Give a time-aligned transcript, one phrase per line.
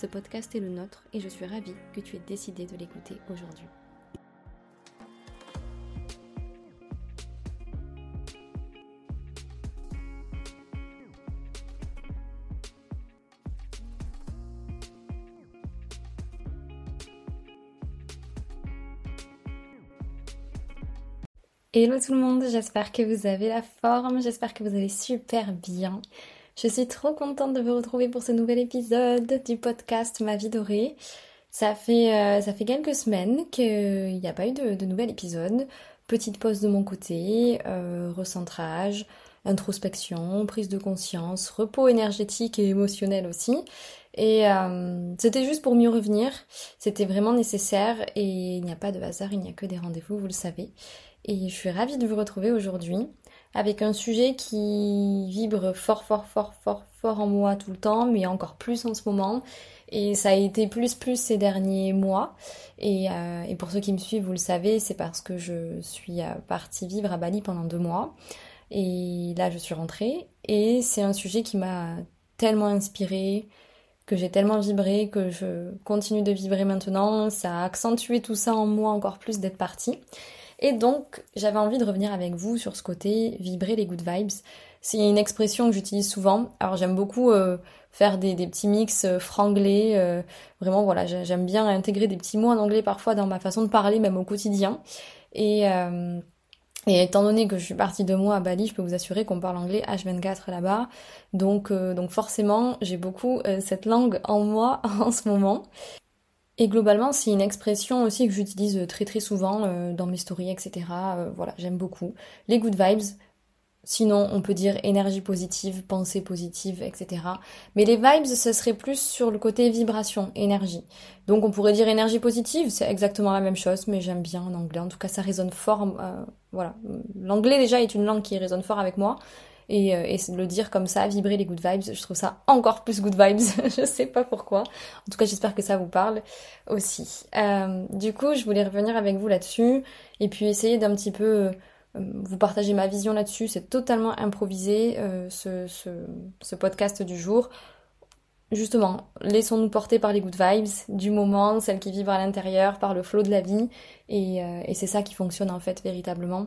[0.00, 3.16] Ce podcast est le nôtre et je suis ravie que tu aies décidé de l'écouter
[3.32, 3.64] aujourd'hui.
[21.74, 25.52] Hello tout le monde, j'espère que vous avez la forme, j'espère que vous allez super
[25.52, 26.00] bien.
[26.60, 30.48] Je suis trop contente de vous retrouver pour ce nouvel épisode du podcast Ma vie
[30.48, 30.96] dorée.
[31.52, 35.68] Ça fait, euh, ça fait quelques semaines qu'il n'y a pas eu de, nouvel épisode.
[36.08, 39.06] Petite pause de mon côté, euh, recentrage,
[39.44, 43.56] introspection, prise de conscience, repos énergétique et émotionnel aussi.
[44.14, 46.32] Et euh, c'était juste pour mieux revenir.
[46.80, 49.78] C'était vraiment nécessaire et il n'y a pas de hasard, il n'y a que des
[49.78, 50.70] rendez-vous, vous le savez.
[51.24, 53.06] Et je suis ravie de vous retrouver aujourd'hui
[53.54, 58.06] avec un sujet qui vibre fort, fort, fort, fort, fort en moi tout le temps,
[58.06, 59.42] mais encore plus en ce moment.
[59.90, 62.34] Et ça a été plus, plus ces derniers mois.
[62.78, 66.20] Et, euh, pour ceux qui me suivent, vous le savez, c'est parce que je suis
[66.20, 68.14] euh, partie vivre à Bali pendant deux mois.
[68.70, 70.28] Et là, je suis rentrée.
[70.46, 71.96] Et c'est un sujet qui m'a
[72.36, 73.48] tellement inspirée,
[74.06, 77.30] que j'ai tellement vibré, que je continue de vibrer maintenant.
[77.30, 79.98] Ça a accentué tout ça en moi encore plus d'être partie.
[80.60, 84.30] Et donc, j'avais envie de revenir avec vous sur ce côté vibrer les good vibes.
[84.80, 86.50] C'est une expression que j'utilise souvent.
[86.60, 87.58] Alors, j'aime beaucoup euh,
[87.92, 89.92] faire des, petits mix euh, franglais.
[89.96, 90.22] Euh,
[90.60, 93.68] vraiment, voilà, j'aime bien intégrer des petits mots en anglais parfois dans ma façon de
[93.68, 94.80] parler, même au quotidien.
[95.32, 95.64] Et,
[96.86, 99.26] et étant donné que je suis partie de moi à Bali, je peux vous assurer
[99.26, 100.88] qu'on parle anglais H24 là-bas.
[101.34, 105.64] Donc, donc forcément, j'ai beaucoup cette langue en moi en ce moment.
[106.58, 110.50] Et globalement, c'est une expression aussi que j'utilise très très souvent euh, dans mes stories,
[110.50, 110.86] etc.
[111.16, 112.14] Euh, voilà, j'aime beaucoup.
[112.48, 113.02] Les good vibes,
[113.84, 117.22] sinon on peut dire énergie positive, pensée positive, etc.
[117.76, 120.82] Mais les vibes, ce serait plus sur le côté vibration, énergie.
[121.28, 124.52] Donc on pourrait dire énergie positive, c'est exactement la même chose, mais j'aime bien en
[124.54, 124.80] anglais.
[124.80, 125.96] En tout cas, ça résonne fort.
[126.00, 126.74] Euh, voilà,
[127.14, 129.18] l'anglais déjà est une langue qui résonne fort avec moi.
[129.68, 132.84] Et, euh, et le dire comme ça, vibrer les good vibes, je trouve ça encore
[132.84, 133.38] plus good vibes.
[133.64, 134.60] je sais pas pourquoi.
[134.60, 136.22] En tout cas, j'espère que ça vous parle
[136.68, 137.24] aussi.
[137.36, 139.82] Euh, du coup, je voulais revenir avec vous là-dessus
[140.20, 141.52] et puis essayer d'un petit peu euh,
[141.94, 143.48] vous partager ma vision là-dessus.
[143.48, 145.90] C'est totalement improvisé euh, ce, ce,
[146.40, 147.48] ce podcast du jour.
[148.50, 152.94] Justement, laissons-nous porter par les good vibes du moment, celles qui vivent à l'intérieur, par
[152.94, 153.68] le flot de la vie.
[154.08, 156.46] Et, euh, et c'est ça qui fonctionne en fait véritablement.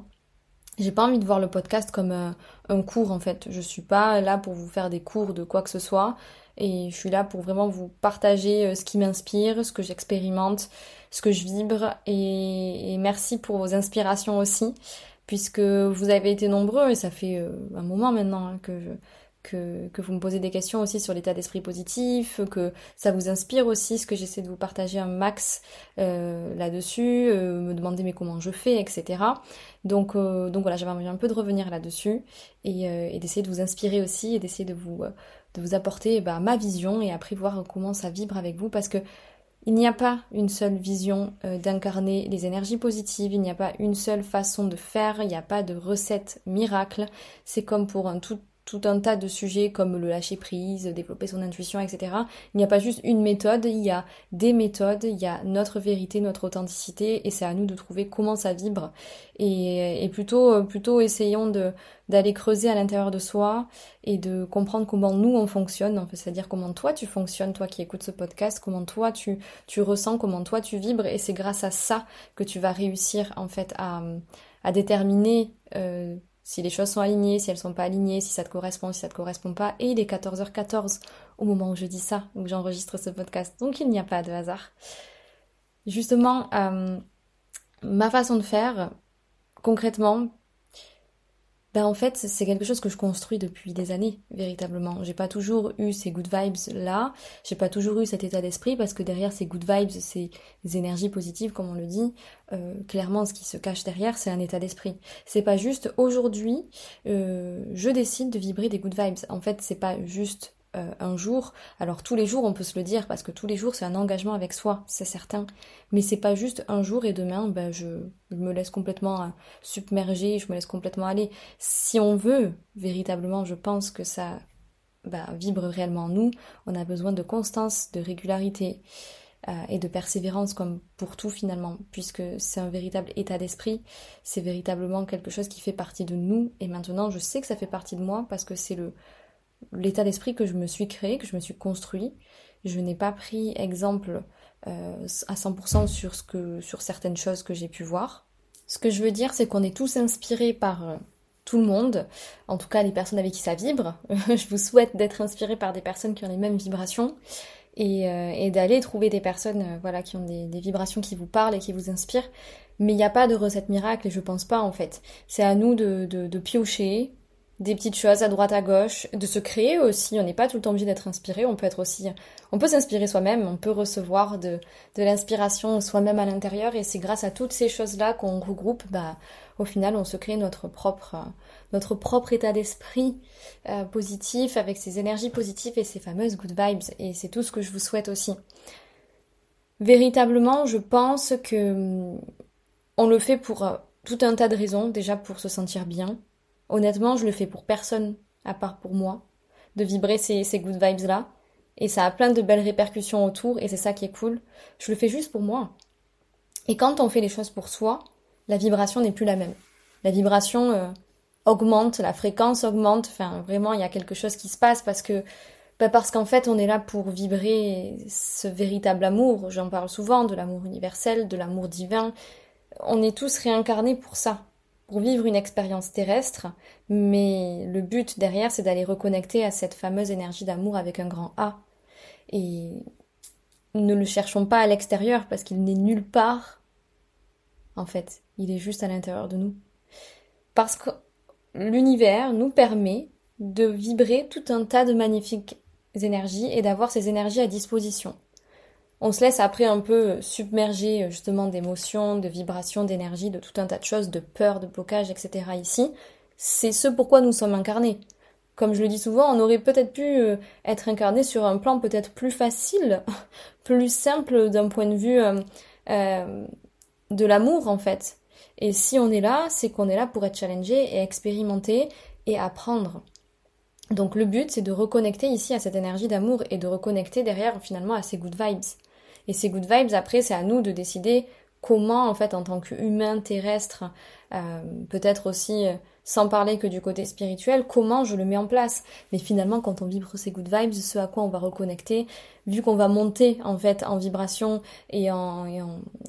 [0.80, 2.32] J'ai pas envie de voir le podcast comme euh,
[2.70, 3.48] un cours en fait.
[3.50, 6.16] Je suis pas là pour vous faire des cours de quoi que ce soit.
[6.58, 10.70] Et je suis là pour vraiment vous partager euh, ce qui m'inspire, ce que j'expérimente,
[11.10, 11.96] ce que je vibre.
[12.06, 14.74] Et, merci pour vos inspirations aussi,
[15.28, 18.90] puisque vous avez été nombreux et ça fait euh, un moment maintenant hein, que je,
[19.44, 23.68] que, vous me posez des questions aussi sur l'état d'esprit positif, que ça vous inspire
[23.68, 25.62] aussi, ce que j'essaie de vous partager un max
[26.00, 29.24] euh, là-dessus, euh, me demander mais comment je fais, etc.
[29.84, 32.22] Donc, euh, donc voilà, j'avais envie un peu de revenir là-dessus
[32.64, 35.04] et, et d'essayer de vous inspirer aussi et d'essayer de vous,
[35.54, 38.88] de vous apporter bah, ma vision et après voir comment ça vibre avec vous parce
[38.88, 39.00] que
[39.68, 43.74] il n'y a pas une seule vision d'incarner les énergies positives, il n'y a pas
[43.78, 47.06] une seule façon de faire, il n'y a pas de recette miracle.
[47.46, 51.28] C'est comme pour un tout tout un tas de sujets comme le lâcher prise, développer
[51.28, 52.14] son intuition, etc.
[52.54, 55.44] Il n'y a pas juste une méthode, il y a des méthodes, il y a
[55.44, 58.92] notre vérité, notre authenticité, et c'est à nous de trouver comment ça vibre.
[59.40, 61.72] Et, plutôt, plutôt essayons de
[62.10, 63.68] d'aller creuser à l'intérieur de soi
[64.04, 68.04] et de comprendre comment nous on fonctionne, c'est-à-dire comment toi tu fonctionnes, toi qui écoutes
[68.04, 71.72] ce podcast, comment toi tu, tu ressens, comment toi tu vibres, et c'est grâce à
[71.72, 72.06] ça
[72.36, 74.02] que tu vas réussir en fait à,
[74.64, 78.44] à déterminer euh, si les choses sont alignées, si elles sont pas alignées, si ça
[78.44, 79.76] te correspond, si ça te correspond pas.
[79.80, 81.00] Et il est 14h14
[81.38, 83.60] au moment où je dis ça, où j'enregistre ce podcast.
[83.60, 84.72] Donc il n'y a pas de hasard.
[85.86, 87.00] Justement, euh,
[87.84, 88.92] ma façon de faire,
[89.62, 90.30] concrètement,
[91.74, 95.04] ben en fait, c'est quelque chose que je construis depuis des années, véritablement.
[95.04, 97.14] J'ai pas toujours eu ces good vibes là,
[97.44, 100.30] j'ai pas toujours eu cet état d'esprit parce que derrière ces good vibes, ces
[100.74, 102.14] énergies positives, comme on le dit,
[102.52, 104.98] euh, clairement, ce qui se cache derrière, c'est un état d'esprit.
[105.26, 106.66] C'est pas juste aujourd'hui,
[107.08, 109.20] euh, je décide de vibrer des good vibes.
[109.30, 111.54] En fait, c'est pas juste euh, un jour.
[111.82, 113.84] Alors tous les jours, on peut se le dire parce que tous les jours, c'est
[113.84, 115.46] un engagement avec soi, c'est certain.
[115.92, 117.88] Mais c'est pas juste un jour et demain, ben, je,
[118.30, 119.28] me laisse complètement euh,
[119.62, 121.30] submerger, je me laisse complètement aller.
[121.60, 124.40] Si on veut véritablement, je pense que ça
[125.04, 126.32] ben, vibre réellement en nous,
[126.66, 128.82] on a besoin de constance, de régularité.
[129.48, 133.82] Euh, et de persévérance comme pour tout finalement, puisque c'est un véritable état d'esprit,
[134.22, 137.56] c'est véritablement quelque chose qui fait partie de nous, et maintenant je sais que ça
[137.56, 138.94] fait partie de moi parce que c'est le,
[139.74, 142.14] l'état d'esprit que je me suis créé, que je me suis construit.
[142.66, 144.24] Je n'ai pas pris exemple
[144.68, 148.28] euh, à 100% sur, ce que, sur certaines choses que j'ai pu voir.
[148.68, 150.98] Ce que je veux dire, c'est qu'on est tous inspirés par euh,
[151.46, 152.08] tout le monde,
[152.48, 153.96] en tout cas les personnes avec qui ça vibre.
[154.10, 157.16] je vous souhaite d'être inspirés par des personnes qui ont les mêmes vibrations
[157.76, 161.60] et, euh, d'aller trouver des personnes voilà, qui ont des, vibrations qui vous parlent et
[161.60, 162.30] qui vous inspirent.
[162.78, 165.02] Mais il n'y a pas de recette miracle et je pense pas en fait.
[165.28, 167.12] C'est à nous de, de piocher,
[167.62, 170.20] des petites choses à droite à gauche, de se créer aussi.
[170.20, 171.46] On n'est pas tout le temps obligé d'être inspiré.
[171.46, 172.10] On peut être aussi,
[172.52, 173.48] on peut s'inspirer soi-même.
[173.48, 174.60] On peut recevoir de,
[174.96, 176.76] de l'inspiration soi-même à l'intérieur.
[176.76, 178.84] Et c'est grâce à toutes ces choses-là qu'on regroupe.
[178.90, 179.16] Bah,
[179.60, 181.18] au final, on se crée notre propre,
[181.72, 183.16] notre propre état d'esprit
[183.70, 186.82] euh, positif avec ses énergies positives et ses fameuses good vibes.
[186.98, 188.34] Et c'est tout ce que je vous souhaite aussi.
[189.80, 192.22] Véritablement, je pense que hum,
[192.98, 194.90] on le fait pour euh, tout un tas de raisons.
[194.90, 196.18] Déjà pour se sentir bien,
[196.72, 198.16] Honnêtement, je le fais pour personne,
[198.46, 199.26] à part pour moi,
[199.76, 201.28] de vibrer ces, good vibes-là.
[201.78, 204.40] Et ça a plein de belles répercussions autour, et c'est ça qui est cool.
[204.80, 205.72] Je le fais juste pour moi.
[206.70, 208.00] Et quand on fait les choses pour soi,
[208.48, 209.54] la vibration n'est plus la même.
[210.06, 210.88] La vibration euh,
[211.46, 215.02] augmente, la fréquence augmente, enfin vraiment il y a quelque chose qui se passe parce
[215.02, 215.24] que
[215.80, 220.24] bah, parce qu'en fait on est là pour vibrer ce véritable amour, j'en parle souvent,
[220.24, 222.14] de l'amour universel, de l'amour divin.
[222.80, 224.46] On est tous réincarnés pour ça
[224.92, 226.48] pour vivre une expérience terrestre,
[226.90, 231.32] mais le but derrière, c'est d'aller reconnecter à cette fameuse énergie d'amour avec un grand
[231.38, 231.60] A.
[232.34, 232.74] Et
[233.74, 236.62] ne le cherchons pas à l'extérieur parce qu'il n'est nulle part.
[237.78, 239.56] En fait, il est juste à l'intérieur de nous.
[240.56, 240.90] Parce que
[241.56, 243.08] l'univers nous permet
[243.40, 245.56] de vibrer tout un tas de magnifiques
[245.96, 248.18] énergies et d'avoir ces énergies à disposition
[249.02, 253.66] on se laisse après un peu submerger justement d'émotions, de vibrations, d'énergie, de tout un
[253.66, 255.44] tas de choses, de peur, de blocage, etc.
[255.60, 255.92] ici.
[256.38, 258.00] C'est ce pourquoi nous sommes incarnés.
[258.56, 261.80] Comme je le dis souvent, on aurait peut-être pu euh, être incarné sur un plan
[261.80, 263.02] peut-être plus facile,
[263.64, 265.40] plus simple d'un point de vue euh,
[265.90, 266.46] euh,
[267.10, 268.18] de l'amour en fait.
[268.60, 271.90] Et si on est là, c'est qu'on est là pour être challengé et expérimenter
[272.28, 273.02] et apprendre.
[273.90, 277.60] Donc le but, c'est de reconnecter ici à cette énergie d'amour et de reconnecter derrière
[277.62, 278.62] finalement à ces good vibes.
[279.28, 281.26] Et ces good vibes, après, c'est à nous de décider
[281.62, 283.86] comment, en fait, en tant qu'humain terrestre,
[284.34, 285.74] euh, peut-être aussi, euh,
[286.04, 288.84] sans parler que du côté spirituel, comment je le mets en place.
[289.12, 292.08] Mais finalement, quand on vibre ces good vibes, ce à quoi on va reconnecter,
[292.48, 295.46] vu qu'on va monter, en fait, en vibration et en,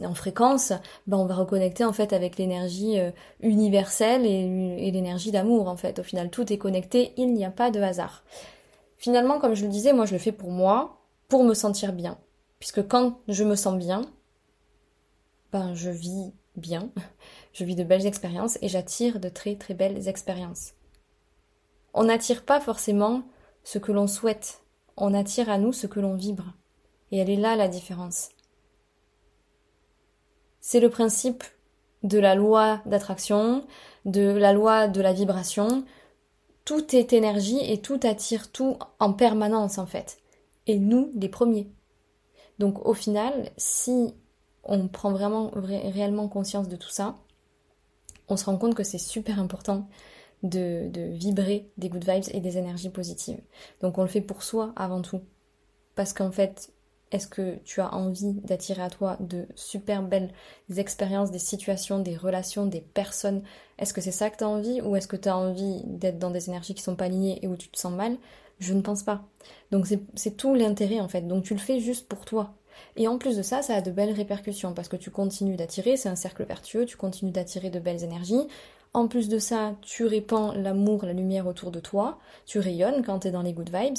[0.03, 0.73] en, fréquence,
[1.07, 3.11] ben, on va reconnecter, en fait, avec l'énergie euh,
[3.41, 5.99] universelle et, et l'énergie d'amour, en fait.
[5.99, 8.25] Au final, tout est connecté, il n'y a pas de hasard.
[8.97, 10.97] Finalement, comme je le disais, moi, je le fais pour moi,
[11.29, 12.17] pour me sentir bien.
[12.63, 14.03] Puisque quand je me sens bien,
[15.51, 16.93] ben je vis bien,
[17.53, 20.75] je vis de belles expériences et j'attire de très très belles expériences.
[21.93, 23.25] On n'attire pas forcément
[23.65, 24.63] ce que l'on souhaite,
[24.97, 26.55] on attire à nous ce que l'on vibre.
[27.11, 28.29] Et elle est là la différence.
[30.61, 31.43] C'est le principe
[32.05, 33.67] de la loi d'attraction,
[34.05, 35.85] de la loi de la vibration.
[36.65, 40.21] Tout est énergie et tout attire tout en permanence en fait.
[40.69, 41.69] Et nous, les premiers.
[42.63, 44.15] Donc au final, si
[44.63, 47.19] on prend vraiment réellement conscience de tout ça,
[48.29, 49.89] on se rend compte que c'est super important
[50.45, 53.41] de, vibrer des good vibes et des énergies positives.
[53.81, 55.23] Donc on le fait pour soi avant tout.
[55.97, 56.73] Parce qu'en fait,
[57.11, 60.33] est-ce que tu as envie d'attirer à toi de super belles
[60.77, 63.43] expériences, des situations, des relations, des personnes?
[63.81, 66.21] Est-ce que c'est ça que tu as envie ou est-ce que tu as envie d'être
[66.21, 68.19] dans des énergies qui sont pas alignées et où tu te sens mal?
[68.59, 69.25] Je ne pense pas.
[69.71, 71.23] Donc c'est tout l'intérêt en fait.
[71.23, 72.55] Donc tu le fais juste pour toi.
[72.97, 75.97] Et en plus de ça, ça a de belles répercussions parce que tu continues d'attirer,
[75.97, 78.47] c'est un cercle vertueux, tu continues d'attirer de belles énergies.
[78.95, 83.21] En plus de ça, tu répands l'amour, la lumière autour de toi, tu rayonnes quand
[83.21, 83.97] tu es dans les good vibes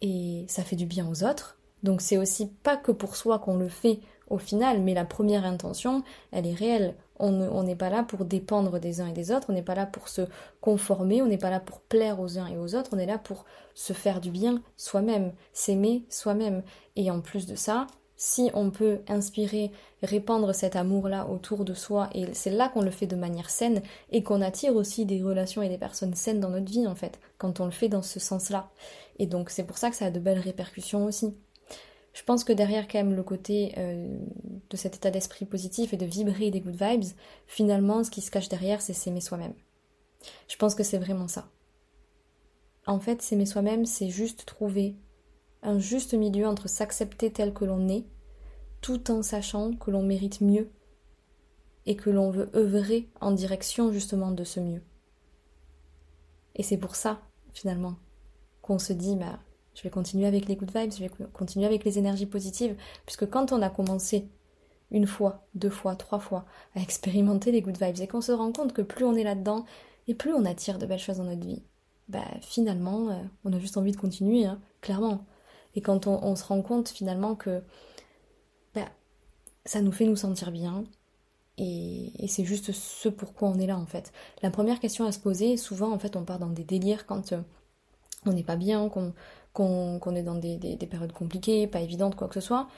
[0.00, 1.58] et ça fait du bien aux autres.
[1.82, 5.44] Donc c'est aussi pas que pour soi qu'on le fait au final, mais la première
[5.44, 6.02] intention,
[6.32, 6.94] elle est réelle.
[7.22, 9.86] On n'est pas là pour dépendre des uns et des autres, on n'est pas là
[9.86, 10.22] pour se
[10.60, 13.18] conformer, on n'est pas là pour plaire aux uns et aux autres, on est là
[13.18, 16.62] pour se faire du bien soi-même, s'aimer soi-même.
[16.96, 17.86] Et en plus de ça,
[18.16, 19.70] si on peut inspirer,
[20.02, 23.82] répandre cet amour-là autour de soi, et c'est là qu'on le fait de manière saine,
[24.10, 27.18] et qu'on attire aussi des relations et des personnes saines dans notre vie, en fait,
[27.38, 28.70] quand on le fait dans ce sens-là.
[29.18, 31.34] Et donc c'est pour ça que ça a de belles répercussions aussi.
[32.12, 34.18] Je pense que derrière quand même le côté euh,
[34.68, 37.04] de cet état d'esprit positif et de vibrer des good vibes,
[37.46, 39.54] finalement ce qui se cache derrière c'est s'aimer soi-même.
[40.48, 41.48] Je pense que c'est vraiment ça.
[42.86, 44.96] En fait, s'aimer soi-même, c'est juste trouver
[45.62, 48.04] un juste milieu entre s'accepter tel que l'on est,
[48.80, 50.70] tout en sachant que l'on mérite mieux
[51.86, 54.82] et que l'on veut œuvrer en direction justement de ce mieux.
[56.54, 57.20] Et c'est pour ça,
[57.52, 57.96] finalement,
[58.62, 59.38] qu'on se dit, bah,
[59.80, 63.30] je vais continuer avec les good vibes, je vais continuer avec les énergies positives, puisque
[63.30, 64.28] quand on a commencé
[64.90, 66.44] une fois, deux fois, trois fois
[66.74, 69.64] à expérimenter les good vibes et qu'on se rend compte que plus on est là-dedans
[70.06, 71.62] et plus on attire de belles choses dans notre vie,
[72.10, 75.24] bah finalement, euh, on a juste envie de continuer, hein, clairement.
[75.74, 77.62] Et quand on, se rend compte finalement que
[78.74, 78.90] bah,
[79.64, 80.84] ça nous fait nous sentir bien,
[81.56, 84.12] et, c'est juste ce pourquoi on est là en fait.
[84.42, 87.32] La première question à se poser, souvent en fait on part dans des délires quand
[87.32, 87.40] euh,
[88.26, 89.14] on n'est pas bien, qu'on
[89.58, 92.68] est dans des, périodes compliquées, pas évidentes, quoi que ce soit.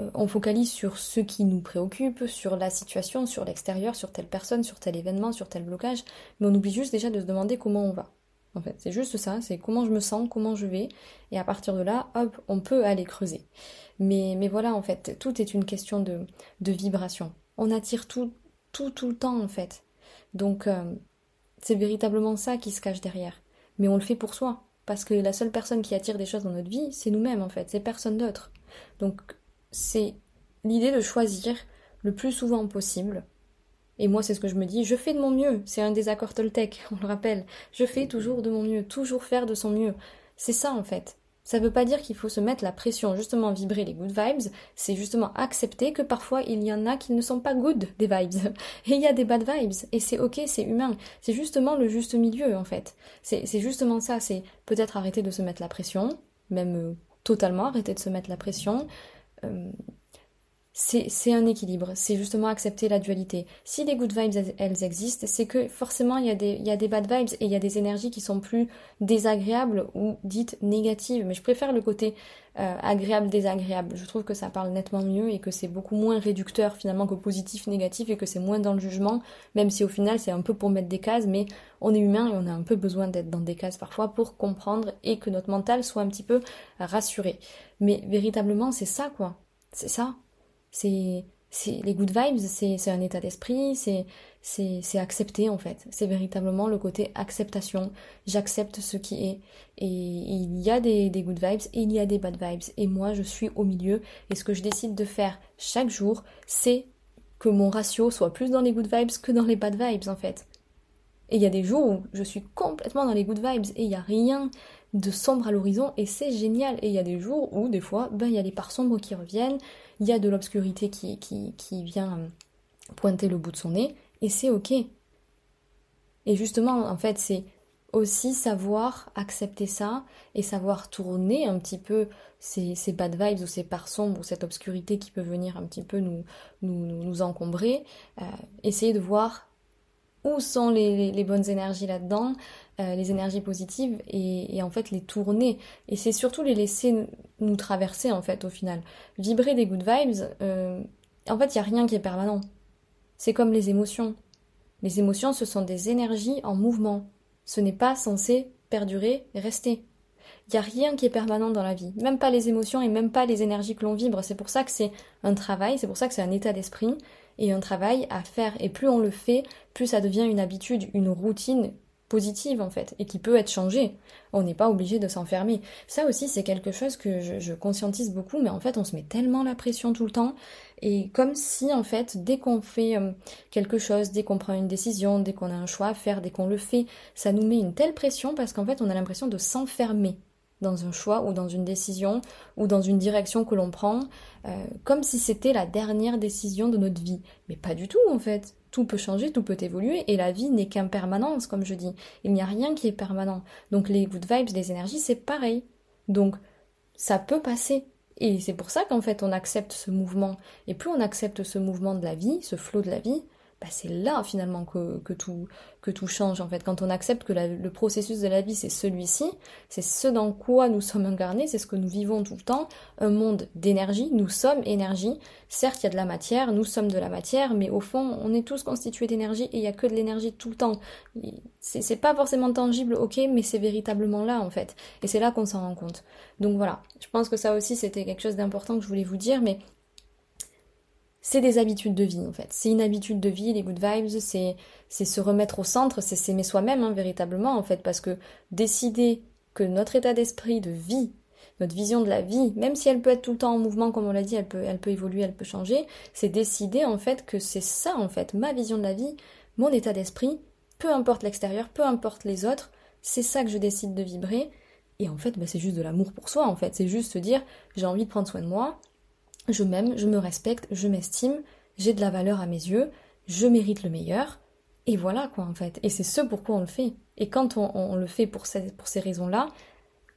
[0.00, 4.26] Euh, on focalise sur ce qui nous préoccupe, sur la situation, sur l'extérieur, sur telle
[4.26, 6.04] personne, sur tel événement, sur tel blocage,
[6.40, 8.10] mais on oublie juste déjà de se demander comment on va.
[8.56, 10.88] En fait, c'est juste ça, c'est comment je me sens, comment je vais,
[11.32, 13.42] et à partir de là, hop, on peut aller creuser.
[13.98, 16.26] Mais, mais voilà, en fait, tout est une question de,
[16.60, 17.32] de vibration.
[17.56, 18.32] On attire tout,
[18.72, 19.82] tout, tout le temps, en fait.
[20.34, 20.94] Donc, euh,
[21.62, 23.40] c'est véritablement ça qui se cache derrière.
[23.78, 24.62] Mais on le fait pour soi.
[24.86, 27.48] Parce que la seule personne qui attire des choses dans notre vie, c'est nous-mêmes, en
[27.48, 27.70] fait.
[27.70, 28.50] C'est personne d'autre.
[28.98, 29.20] Donc,
[29.70, 30.14] c'est
[30.64, 31.56] l'idée de choisir
[32.02, 33.24] le plus souvent possible
[33.98, 35.62] et moi, c'est ce que je me dis, je fais de mon mieux.
[35.66, 37.46] C'est un désaccord Toltec, on le rappelle.
[37.72, 39.94] Je fais toujours de mon mieux, toujours faire de son mieux.
[40.36, 41.16] C'est ça, en fait.
[41.44, 44.10] Ça ne veut pas dire qu'il faut se mettre la pression, justement vibrer les good
[44.10, 47.86] vibes, c'est justement accepter que parfois il y en a qui ne sont pas good
[47.98, 48.54] des vibes.
[48.86, 50.96] Et il y a des bad vibes, et c'est ok, c'est humain.
[51.20, 52.94] C'est justement le juste milieu, en fait.
[53.22, 56.18] C'est justement ça, c'est peut-être arrêter de se mettre la pression,
[56.50, 58.86] même euh, totalement arrêter de se mettre la pression.
[59.44, 59.70] Euh,
[60.76, 63.46] c'est un équilibre, c'est justement accepter la dualité.
[63.62, 66.70] Si les good vibes, elles, existent, c'est que forcément il y, a des, il y
[66.72, 68.66] a des bad vibes et il y a des énergies qui sont plus
[69.00, 71.24] désagréables ou dites négatives.
[71.26, 72.16] Mais je préfère le côté
[72.58, 73.94] euh, agréable-désagréable.
[73.94, 77.14] Je trouve que ça parle nettement mieux et que c'est beaucoup moins réducteur finalement que
[77.14, 79.22] positif-négatif et que c'est moins dans le jugement,
[79.54, 81.46] même si au final c'est un peu pour mettre des cases, mais
[81.80, 84.36] on est humain et on a un peu besoin d'être dans des cases parfois pour
[84.36, 86.40] comprendre et que notre mental soit un petit peu
[86.80, 87.38] rassuré.
[87.78, 89.36] Mais véritablement c'est ça quoi.
[89.72, 90.16] C'est ça
[90.74, 95.86] c'est les good vibes, c'est un état d'esprit, c'est accepter en fait.
[95.90, 97.92] C'est véritablement le côté acceptation.
[98.26, 99.40] J'accepte ce qui est.
[99.78, 102.62] Et, il y a des, des, good vibes et il y a des bad vibes.
[102.76, 104.02] Et moi, je suis au milieu.
[104.30, 106.86] Et ce que je décide de faire chaque jour, c'est
[107.38, 110.16] que mon ratio soit plus dans les good vibes que dans les bad vibes en
[110.16, 110.46] fait.
[111.30, 113.84] Et il y a des jours où je suis complètement dans les good vibes et
[113.84, 114.50] il n'y a rien
[114.94, 116.78] de sombre à l'horizon et c'est génial.
[116.80, 118.70] Et il y a des jours où, des fois, ben, il y a les parts
[118.70, 119.58] sombres qui reviennent,
[120.00, 122.26] il y a de l'obscurité qui, qui, vient euh,
[122.96, 124.72] pointer le bout de son nez et c'est ok.
[126.26, 127.44] Et justement, en fait, c'est
[127.92, 132.08] aussi savoir accepter ça et savoir tourner un petit peu
[132.40, 135.82] ces, bad vibes ou ces parts sombres ou cette obscurité qui peut venir un petit
[135.82, 136.24] peu nous,
[136.62, 137.84] nous, nous encombrer.
[138.20, 138.24] Euh,
[138.62, 139.48] essayer de voir
[140.24, 142.34] où sont les, bonnes énergies là-dedans,
[142.80, 145.58] euh, les énergies positives, et, en fait les tourner.
[145.88, 147.06] Et c'est surtout les laisser
[147.40, 148.80] nous traverser en fait au final.
[149.18, 150.82] Vibrer des good vibes, euh,
[151.28, 152.40] en fait il n'y a rien qui est permanent.
[153.16, 154.14] C'est comme les émotions.
[154.82, 157.06] Les émotions, ce sont des énergies en mouvement.
[157.44, 159.84] Ce n'est pas censé perdurer rester.
[160.48, 162.88] Il n'y a rien qui est permanent dans la vie, même pas les émotions et
[162.88, 164.22] même pas les énergies que l'on vibre.
[164.22, 164.90] C'est pour ça que c'est
[165.22, 166.98] un travail, c'est pour ça que c'est un état d'esprit,
[167.38, 168.54] et un travail à faire.
[168.60, 171.72] Et plus on le fait, plus ça devient une habitude, une routine
[172.08, 173.96] positive en fait, et qui peut être changée.
[174.32, 175.60] On n'est pas obligé de s'enfermer.
[175.88, 179.02] Ça aussi, c'est quelque chose que je, conscientise beaucoup, mais en fait, on se met
[179.02, 180.34] tellement la pression tout le temps,
[180.82, 183.12] et comme si en fait, dès qu'on fait euh,
[183.50, 186.30] quelque chose, dès qu'on prend une décision, dès qu'on a un choix à faire, dès
[186.30, 189.26] qu'on le fait, ça nous met une telle pression parce qu'en fait, on a l'impression
[189.26, 190.16] de s'enfermer
[190.60, 192.20] dans un choix ou dans une décision
[192.56, 194.00] ou dans une direction que l'on prend,
[194.46, 197.20] euh, comme si c'était la dernière décision de notre vie.
[197.48, 198.54] Mais pas du tout en fait.
[198.70, 201.94] Tout peut changer, tout peut évoluer et la vie n'est qu'impermanence, comme je dis.
[202.24, 203.42] Il n'y a rien qui est permanent.
[203.70, 205.64] Donc les good vibes, les énergies, c'est pareil.
[206.08, 206.36] Donc
[206.96, 207.86] ça peut passer.
[208.18, 210.36] Et c'est pour ça qu'en fait on accepte ce mouvement.
[210.66, 213.22] Et plus on accepte ce mouvement de la vie, ce flot de la vie,
[213.64, 215.48] bah, c'est là finalement que, tout,
[215.80, 216.62] que tout change en fait.
[216.62, 219.24] Quand on accepte que le processus de la vie c'est celui-ci,
[219.70, 222.68] c'est ce dans quoi nous sommes incarnés, c'est ce que nous vivons tout le temps,
[222.98, 225.18] un monde d'énergie, nous sommes énergie.
[225.48, 228.18] Certes, il y a de la matière, nous sommes de la matière, mais au fond,
[228.22, 230.78] on est tous constitués d'énergie et il y a que de l'énergie tout le temps.
[231.60, 234.76] C'est pas forcément tangible, ok, mais c'est véritablement là en fait.
[235.02, 236.04] Et c'est là qu'on s'en rend compte.
[236.38, 239.16] Donc voilà, je pense que ça aussi c'était quelque chose d'important que je voulais vous
[239.16, 239.58] dire, mais
[241.26, 242.48] c'est des habitudes de vie en fait.
[242.50, 246.42] C'est une habitude de vie, les good vibes, c'est se remettre au centre, c'est s'aimer
[246.42, 248.18] soi-même hein, véritablement en fait, parce que
[248.50, 249.22] décider
[249.54, 251.12] que notre état d'esprit de vie,
[251.60, 253.90] notre vision de la vie, même si elle peut être tout le temps en mouvement
[253.90, 257.24] comme on l'a dit, elle peut, elle évoluer, elle peut changer, c'est décider en fait
[257.24, 259.16] que c'est ça en fait, ma vision de la vie,
[259.56, 260.38] mon état d'esprit,
[260.78, 264.50] peu importe l'extérieur, peu importe les autres, c'est ça que je décide de vibrer.
[264.98, 267.18] Et en fait, bah, c'est juste de l'amour pour soi en fait, c'est juste se
[267.18, 267.42] dire
[267.76, 268.78] j'ai envie de prendre soin de moi,
[269.48, 271.42] je m'aime, je me respecte, je m'estime,
[271.76, 272.90] j'ai de la valeur à mes yeux,
[273.26, 274.38] je mérite le meilleur,
[274.86, 275.80] et voilà quoi en fait.
[275.82, 276.92] Et c'est ce pourquoi on le fait.
[277.16, 279.48] Et quand on, le fait pour ces, pour ces raisons-là,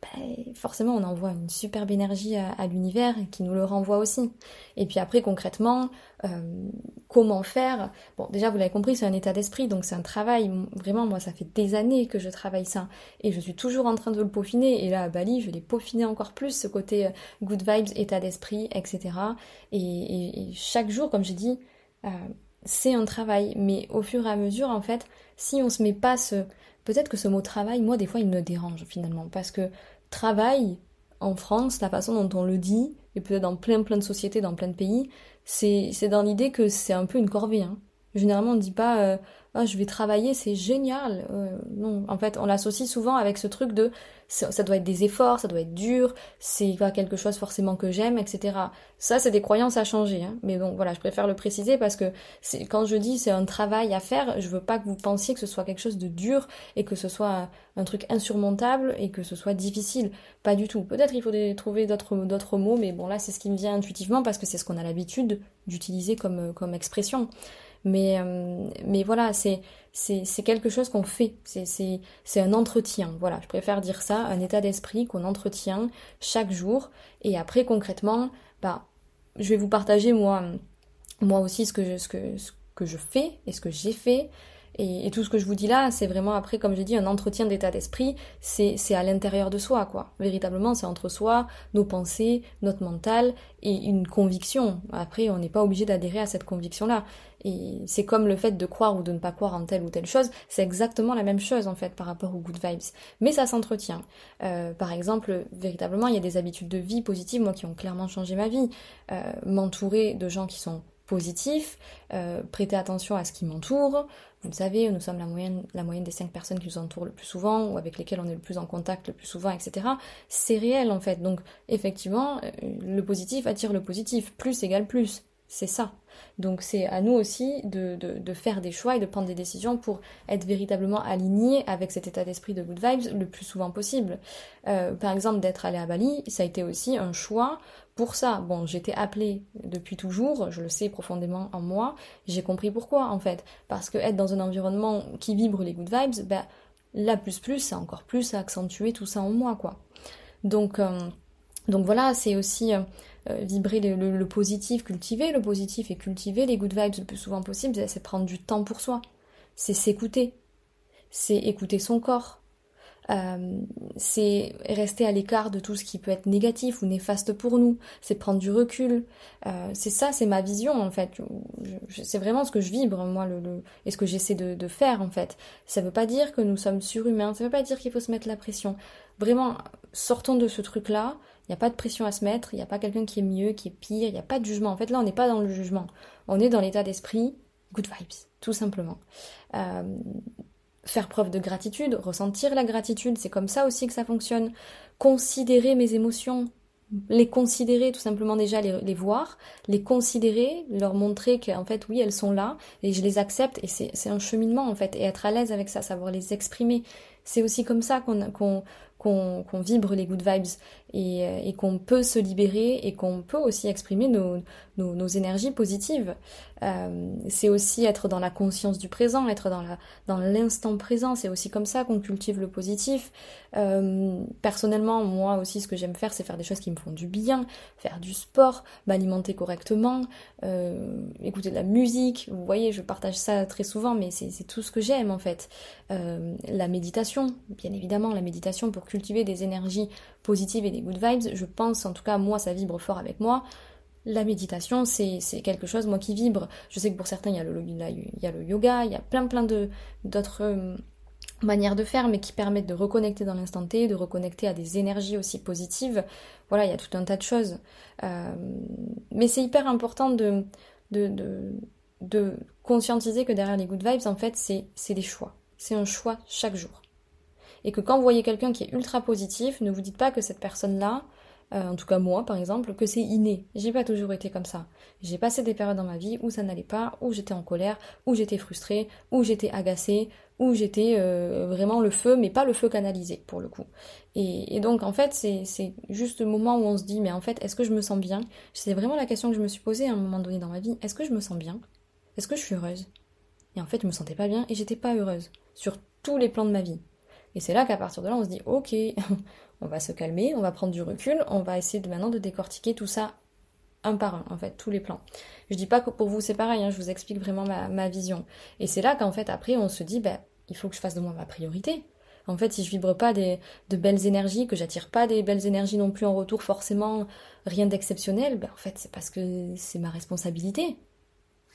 [0.01, 4.31] ben, forcément on envoie une superbe énergie à, l'univers qui nous le renvoie aussi.
[4.75, 5.89] Et puis après concrètement,
[6.23, 6.69] euh,
[7.07, 7.91] comment faire?
[8.15, 10.51] Bon déjà vous l'avez compris, c'est un état d'esprit, donc c'est un travail.
[10.75, 12.89] Vraiment moi ça fait des années que je travaille ça
[13.21, 14.85] et je suis toujours en train de le peaufiner.
[14.85, 17.09] Et là à Bali je l'ai peaufiné encore plus ce côté euh,
[17.41, 19.09] good vibes, état d'esprit, etc.
[19.71, 21.59] Et, chaque jour, comme j'ai dit,
[22.05, 22.09] euh,
[22.63, 23.53] c'est un travail.
[23.57, 26.45] Mais au fur et à mesure en fait, si on se met pas ce
[26.87, 29.69] Peut-être que ce mot travail, moi, des fois, il me dérange finalement, parce que
[30.09, 30.77] travail,
[31.19, 34.39] en France, la façon dont on le dit, et peut-être dans plein plein de sociétés,
[34.39, 35.09] dans plein de pays,
[35.43, 37.63] c'est dans l'idée que c'est un peu une corvée.
[37.63, 37.77] Hein.
[38.17, 39.17] Généralement, on ne dit pas euh,
[39.59, 41.25] ah, je vais travailler, c'est génial.
[41.31, 43.91] Euh, non, en fait, on l'associe souvent avec ce truc de
[44.27, 47.89] ça, doit être des efforts, ça doit être dur, c'est pas quelque chose forcément que
[47.89, 48.55] j'aime, etc.
[48.99, 50.23] Ça, c'est des croyances à changer.
[50.23, 50.35] Hein.
[50.43, 52.11] Mais bon, voilà, je préfère le préciser parce que
[52.69, 55.39] quand je dis c'est un travail à faire, je veux pas que vous pensiez que
[55.39, 59.23] ce soit quelque chose de dur et que ce soit un truc insurmontable et que
[59.23, 60.11] ce soit difficile.
[60.43, 60.83] Pas du tout.
[60.83, 64.21] Peut-être il faut trouver d'autres mots, mais bon là, c'est ce qui me vient intuitivement
[64.21, 67.27] parce que c'est ce qu'on a l'habitude d'utiliser comme expression.
[67.87, 69.61] Mais, euh, mais voilà, c'est,
[69.93, 71.35] c'est, quelque chose qu'on fait.
[71.43, 72.01] C'est,
[72.39, 73.13] un entretien.
[73.19, 76.89] Voilà, je préfère dire ça, un état d'esprit qu'on entretient chaque jour.
[77.21, 78.29] Et après, concrètement,
[78.61, 78.85] bah,
[79.37, 80.43] je vais vous partager moi,
[81.21, 83.93] moi aussi ce que je, ce que, ce que je fais et ce que j'ai
[83.93, 84.29] fait.
[84.79, 87.07] Et, tout ce que je vous dis là, c'est vraiment après, comme j'ai dit, un
[87.07, 90.11] entretien d'état d'esprit, c'est à l'intérieur de soi, quoi.
[90.19, 93.33] Véritablement, c'est entre soi, nos pensées, notre mental
[93.63, 94.81] et une conviction.
[94.91, 97.05] Après, on n'est pas obligé d'adhérer à cette conviction-là.
[97.47, 99.89] Et c'est comme le fait de croire ou de ne pas croire en telle ou
[99.89, 102.81] telle chose, c'est exactement la même chose en fait par rapport aux good vibes.
[103.21, 104.01] Mais ça s'entretient.
[104.43, 107.73] Euh, par exemple, véritablement, il y a des habitudes de vie positives, moi, qui ont
[107.73, 108.69] clairement changé ma vie.
[109.13, 111.79] Euh, m'entourer de gens qui sont positifs,
[112.13, 114.07] euh, prêter attention à ce qui m'entoure.
[114.41, 117.25] Vous le savez, nous sommes la moyenne, des cinq personnes qui nous entourent le plus
[117.25, 119.87] souvent ou avec lesquelles on est le plus en contact le plus souvent, etc.
[120.27, 121.21] C'est réel en fait.
[121.21, 124.33] Donc effectivement, le positif attire le positif.
[124.33, 125.23] Plus égale plus.
[125.47, 125.93] C'est ça.
[126.39, 127.97] Donc c'est à nous aussi de,
[128.33, 132.23] faire des choix et de prendre des décisions pour être véritablement alignés avec cet état
[132.23, 134.19] d'esprit de good vibes le plus souvent possible.
[134.67, 137.59] Euh, par exemple, d'être allé à Bali, ça a été aussi un choix
[137.95, 138.41] pour ça.
[138.41, 141.95] Bon, j'étais appelée depuis toujours, je le sais profondément en moi,
[142.27, 143.43] j'ai compris pourquoi en fait.
[143.67, 146.43] Parce que être dans un environnement qui vibre les good vibes, ben,
[146.93, 149.77] la plus plus, c'est encore plus à accentuer tout ça en moi, quoi.
[150.43, 150.99] Donc, euh,
[151.67, 152.81] donc voilà, c'est aussi euh,
[153.29, 157.41] euh, vibrer le, positif, cultiver le positif et cultiver les good vibes le plus souvent
[157.41, 159.01] possible, c'est prendre du temps pour soi.
[159.55, 160.33] C'est s'écouter.
[161.09, 162.41] C'est écouter son corps.
[163.09, 163.61] Euh,
[163.95, 167.77] c'est rester à l'écart de tout ce qui peut être négatif ou néfaste pour nous.
[168.01, 169.05] C'est prendre du recul.
[169.73, 171.21] C'est ça, c'est ma vision en fait.
[171.89, 173.27] C'est vraiment ce que je vibre moi
[173.85, 175.37] et ce que j'essaie de, de, faire en fait.
[175.65, 177.33] Ça veut pas dire que nous sommes surhumains.
[177.33, 178.75] Ça veut pas dire qu'il faut se mettre la pression.
[179.19, 179.55] Vraiment,
[179.93, 182.57] sortons de ce truc là il n'y a pas de pression à se mettre, il
[182.57, 184.45] n'y a pas quelqu'un qui est mieux, qui est pire, il n'y a pas de
[184.45, 184.69] jugement.
[184.69, 185.87] En fait, là, on n'est pas dans le jugement.
[186.27, 187.35] On est dans l'état d'esprit
[187.73, 188.07] good vibes,
[188.41, 188.97] tout simplement.
[189.55, 189.83] Euh,
[190.83, 194.51] faire preuve de gratitude, ressentir la gratitude, c'est comme ça aussi que ça fonctionne.
[194.97, 196.49] Considérer mes émotions,
[197.09, 201.99] les considérer tout simplement déjà, les, les, voir, les considérer, leur montrer qu'en fait oui
[201.99, 205.25] elles sont là et je les accepte et c'est un cheminement en fait et être
[205.25, 206.83] à l'aise avec ça, savoir les exprimer,
[207.25, 208.63] C'est aussi comme ça qu'on
[208.97, 210.47] qu'on vibre les good vibes
[210.93, 216.15] et, euh, et qu'on peut se libérer et qu'on peut aussi exprimer nos, énergies positives.
[216.63, 219.49] Euh, c'est aussi être dans la conscience du présent, être
[220.07, 221.15] dans l'instant présent.
[221.15, 223.11] C'est aussi comme ça qu'on cultive le positif.
[223.55, 226.91] Euh, personnellement, moi aussi, ce que j'aime faire, c'est faire des choses qui me font
[226.91, 227.45] du bien,
[227.77, 230.01] faire du sport, m'alimenter correctement,
[231.23, 232.29] écouter de la musique.
[232.31, 235.49] Vous voyez, je partage ça très souvent, mais c'est tout ce que j'aime en fait.
[235.89, 239.89] La méditation, bien évidemment, la méditation pour cultiver des énergies
[240.23, 241.33] positives et des good vibes.
[241.33, 243.43] Je pense, en tout cas, moi, ça vibre fort avec moi.
[244.05, 246.47] La méditation, c'est quelque chose, moi, qui vibre.
[246.69, 248.95] Je sais que pour certains, il y a le, y a le yoga, il y
[248.95, 249.43] a plein, plein
[250.05, 250.77] d'autres euh,
[251.43, 254.77] manières de faire, mais qui permettent de reconnecter dans l'instant T, de reconnecter à des
[254.77, 256.03] énergies aussi positives.
[256.49, 257.59] Voilà, il y a tout un tas de choses.
[258.03, 258.33] Euh,
[259.11, 260.45] mais c'est hyper important de,
[260.91, 261.51] de, de,
[262.01, 265.35] de, conscientiser que derrière les good vibes, en fait, c'est des choix.
[265.57, 266.81] C'est un choix chaque jour
[267.67, 270.21] et que quand vous voyez quelqu'un qui est ultra positif, ne vous dites pas que
[270.21, 271.03] cette personne-là,
[271.53, 273.45] euh, en tout cas moi par exemple, que c'est inné.
[273.55, 274.67] J'ai pas toujours été comme ça.
[275.01, 277.77] J'ai passé des périodes dans ma vie où ça n'allait pas, où j'étais en colère,
[278.05, 280.07] où j'étais frustrée, où j'étais agacée,
[280.39, 283.65] où j'étais euh, vraiment le feu, mais pas le feu canalisé pour le coup.
[284.15, 287.37] Et, donc en fait c'est juste le moment où on se dit mais en fait
[287.43, 288.21] est-ce que je me sens bien?
[288.53, 290.61] C'est vraiment la question que je me suis posée à un moment donné dans ma
[290.61, 290.77] vie.
[290.81, 291.59] Est-ce que je me sens bien?
[292.15, 292.87] Est-ce que je suis heureuse?
[293.57, 296.29] Et en fait je me sentais pas bien et j'étais pas heureuse sur tous les
[296.29, 296.79] plans de ma vie.
[297.37, 298.75] Et c'est là qu'à partir de là, on se dit, ok,
[299.61, 302.17] on va se calmer, on va prendre du recul, on va essayer de maintenant de
[302.17, 303.13] décortiquer tout ça
[303.83, 305.01] un par un, en fait, tous les plans.
[305.51, 308.25] Je dis pas que pour vous c'est pareil, hein, je vous explique vraiment ma, vision.
[308.59, 310.17] Et c'est là qu'en fait, après, on se dit, ben,
[310.49, 311.83] il faut que je fasse de moi ma priorité.
[312.25, 315.45] En fait, si je vibre pas des, de belles énergies, que j'attire pas des belles
[315.45, 317.05] énergies non plus en retour, forcément
[317.45, 320.75] rien d'exceptionnel, ben, en fait, c'est parce que c'est ma responsabilité.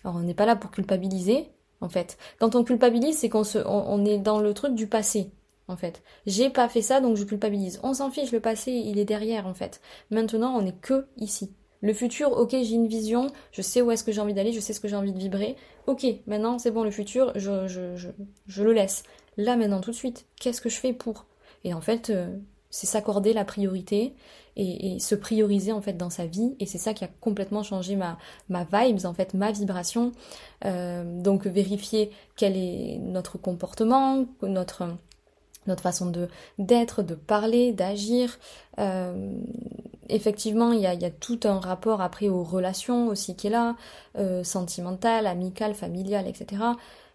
[0.05, 1.49] Alors, on n'est pas là pour culpabiliser,
[1.81, 2.19] en fait.
[2.39, 5.33] Quand on culpabilise, c'est qu'on on est dans le truc du passé
[5.73, 6.03] en fait.
[6.27, 7.81] J'ai pas fait ça, donc je culpabilise.
[7.83, 9.81] On s'en fiche, le passé, il est derrière, en fait.
[10.11, 11.53] Maintenant, on est que ici.
[11.81, 14.61] Le futur, ok, j'ai une vision, je sais où est-ce que j'ai envie d'aller, je
[14.61, 15.57] sais ce que j'ai envie de vibrer.
[15.89, 19.03] Ok, maintenant, c'est bon, le futur, je, le laisse.
[19.37, 21.27] Là, maintenant, tout de suite, qu'est-ce que je fais pour?
[21.65, 22.37] Et en fait, euh,
[22.71, 24.15] c'est s'accorder la priorité
[24.57, 27.97] et, se prioriser en fait dans sa vie et c'est ça qui a complètement changé
[27.97, 30.13] ma, ma vibes en fait ma vibration
[30.67, 34.89] euh, donc vérifier quel est notre comportement notre
[35.67, 38.39] notre façon de d'être, de parler, d'agir.
[38.79, 39.35] Euh,
[40.09, 43.77] effectivement, il y a, tout un rapport après aux relations aussi qui est là,
[44.19, 46.63] euh, sentimentales, amicales, familiales, etc.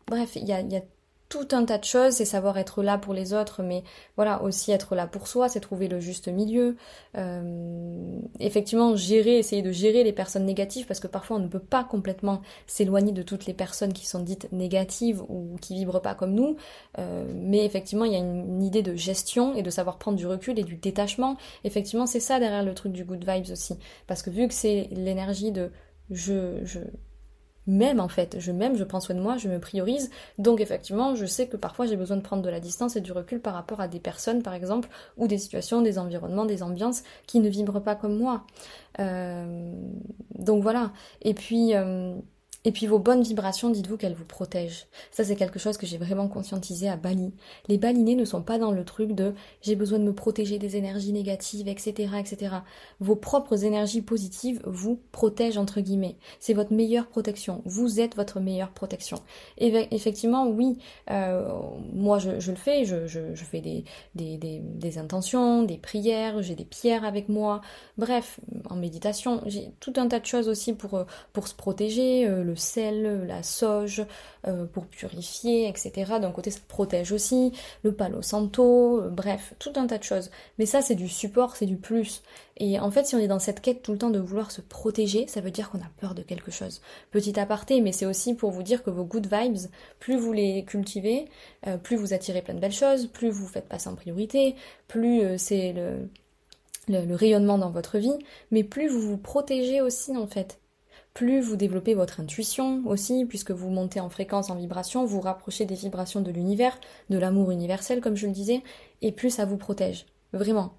[0.08, 0.82] Bref, il y a, y a
[1.30, 3.84] tout un tas de choses, c'est savoir être là pour les autres, mais
[4.16, 6.78] voilà, aussi être là pour soi, c'est trouver le juste milieu.
[7.18, 11.60] Euh, effectivement, gérer, essayer de gérer les personnes négatives, parce que parfois on ne peut
[11.60, 16.16] pas complètement s'éloigner de toutes les personnes qui sont dites négatives ou qui vibrent pas
[16.16, 16.56] comme nous.
[16.98, 20.28] Euh, mais effectivement, il y a une, idée de gestion et de savoir prendre du
[20.28, 21.38] recul et du détachement.
[21.64, 23.78] Effectivement, c'est ça derrière le truc du good vibes aussi.
[24.08, 25.72] Parce que vu que c'est l'énergie de
[26.10, 26.80] je, je,
[27.68, 30.10] m'aime en fait, je m'aime, je prends soin de moi, je me priorise.
[30.38, 33.12] Donc effectivement, je sais que parfois j'ai besoin de prendre de la distance et du
[33.12, 37.04] recul par rapport à des personnes par exemple, ou des situations, des environnements, des ambiances
[37.28, 38.46] qui ne vibrent pas comme moi.
[39.00, 39.74] Euh,
[40.40, 40.92] donc voilà.
[41.22, 41.76] Et puis...
[41.76, 42.16] Euh,
[42.66, 44.88] et puis vos bonnes vibrations, dites-vous qu'elles vous protègent.
[45.12, 47.34] Ça c'est quelque chose que j'ai vraiment conscientisé à Bali.
[47.68, 50.76] Les balinés ne sont pas dans le truc de j'ai besoin de me protéger des
[50.76, 52.10] énergies négatives, etc.
[52.20, 52.56] etc.
[53.00, 56.18] Vos propres énergies positives vous protègent entre guillemets.
[56.40, 57.62] C'est votre meilleure protection.
[57.66, 59.22] Vous êtes votre meilleure protection.
[59.58, 60.78] Et effectivement, oui,
[61.12, 61.48] euh,
[61.94, 66.66] moi je, le fais, je, fais des, des, des, des intentions, des prières, j'ai des
[66.66, 67.62] pierres avec moi.
[67.98, 68.40] Bref,
[68.70, 72.28] en méditation, j'ai tout un tas de choses aussi pour, pour se protéger.
[72.28, 74.04] Euh, le sel, la sauge,
[74.48, 76.14] euh, pour purifier, etc.
[76.22, 77.52] D'un côté, ça protège aussi,
[77.84, 80.32] le palo santo, euh, bref, tout un tas de choses.
[80.58, 82.24] Mais ça, c'est du support, c'est du plus.
[82.58, 84.62] Et en fait, si on est dans cette quête tout le temps de vouloir se
[84.62, 86.82] protéger, ça veut dire qu'on a peur de quelque chose.
[87.12, 90.64] Petit aparté, mais c'est aussi pour vous dire que vos good vibes, plus vous les
[90.66, 91.26] cultivez,
[91.68, 94.56] euh, plus vous attirez plein de belles choses, plus vous faites passer en priorité,
[94.88, 96.08] plus c'est le,
[96.88, 98.18] le rayonnement dans votre vie,
[98.52, 100.60] mais plus vous vous protégez aussi en fait
[101.18, 105.66] plus vous développez votre intuition aussi, puisque vous montez en fréquence, en vibration, vous rapprochez
[105.66, 108.62] des vibrations de l'univers, de l'amour universel, comme je le disais,
[109.02, 110.06] et plus ça vous protège.
[110.32, 110.74] Vraiment.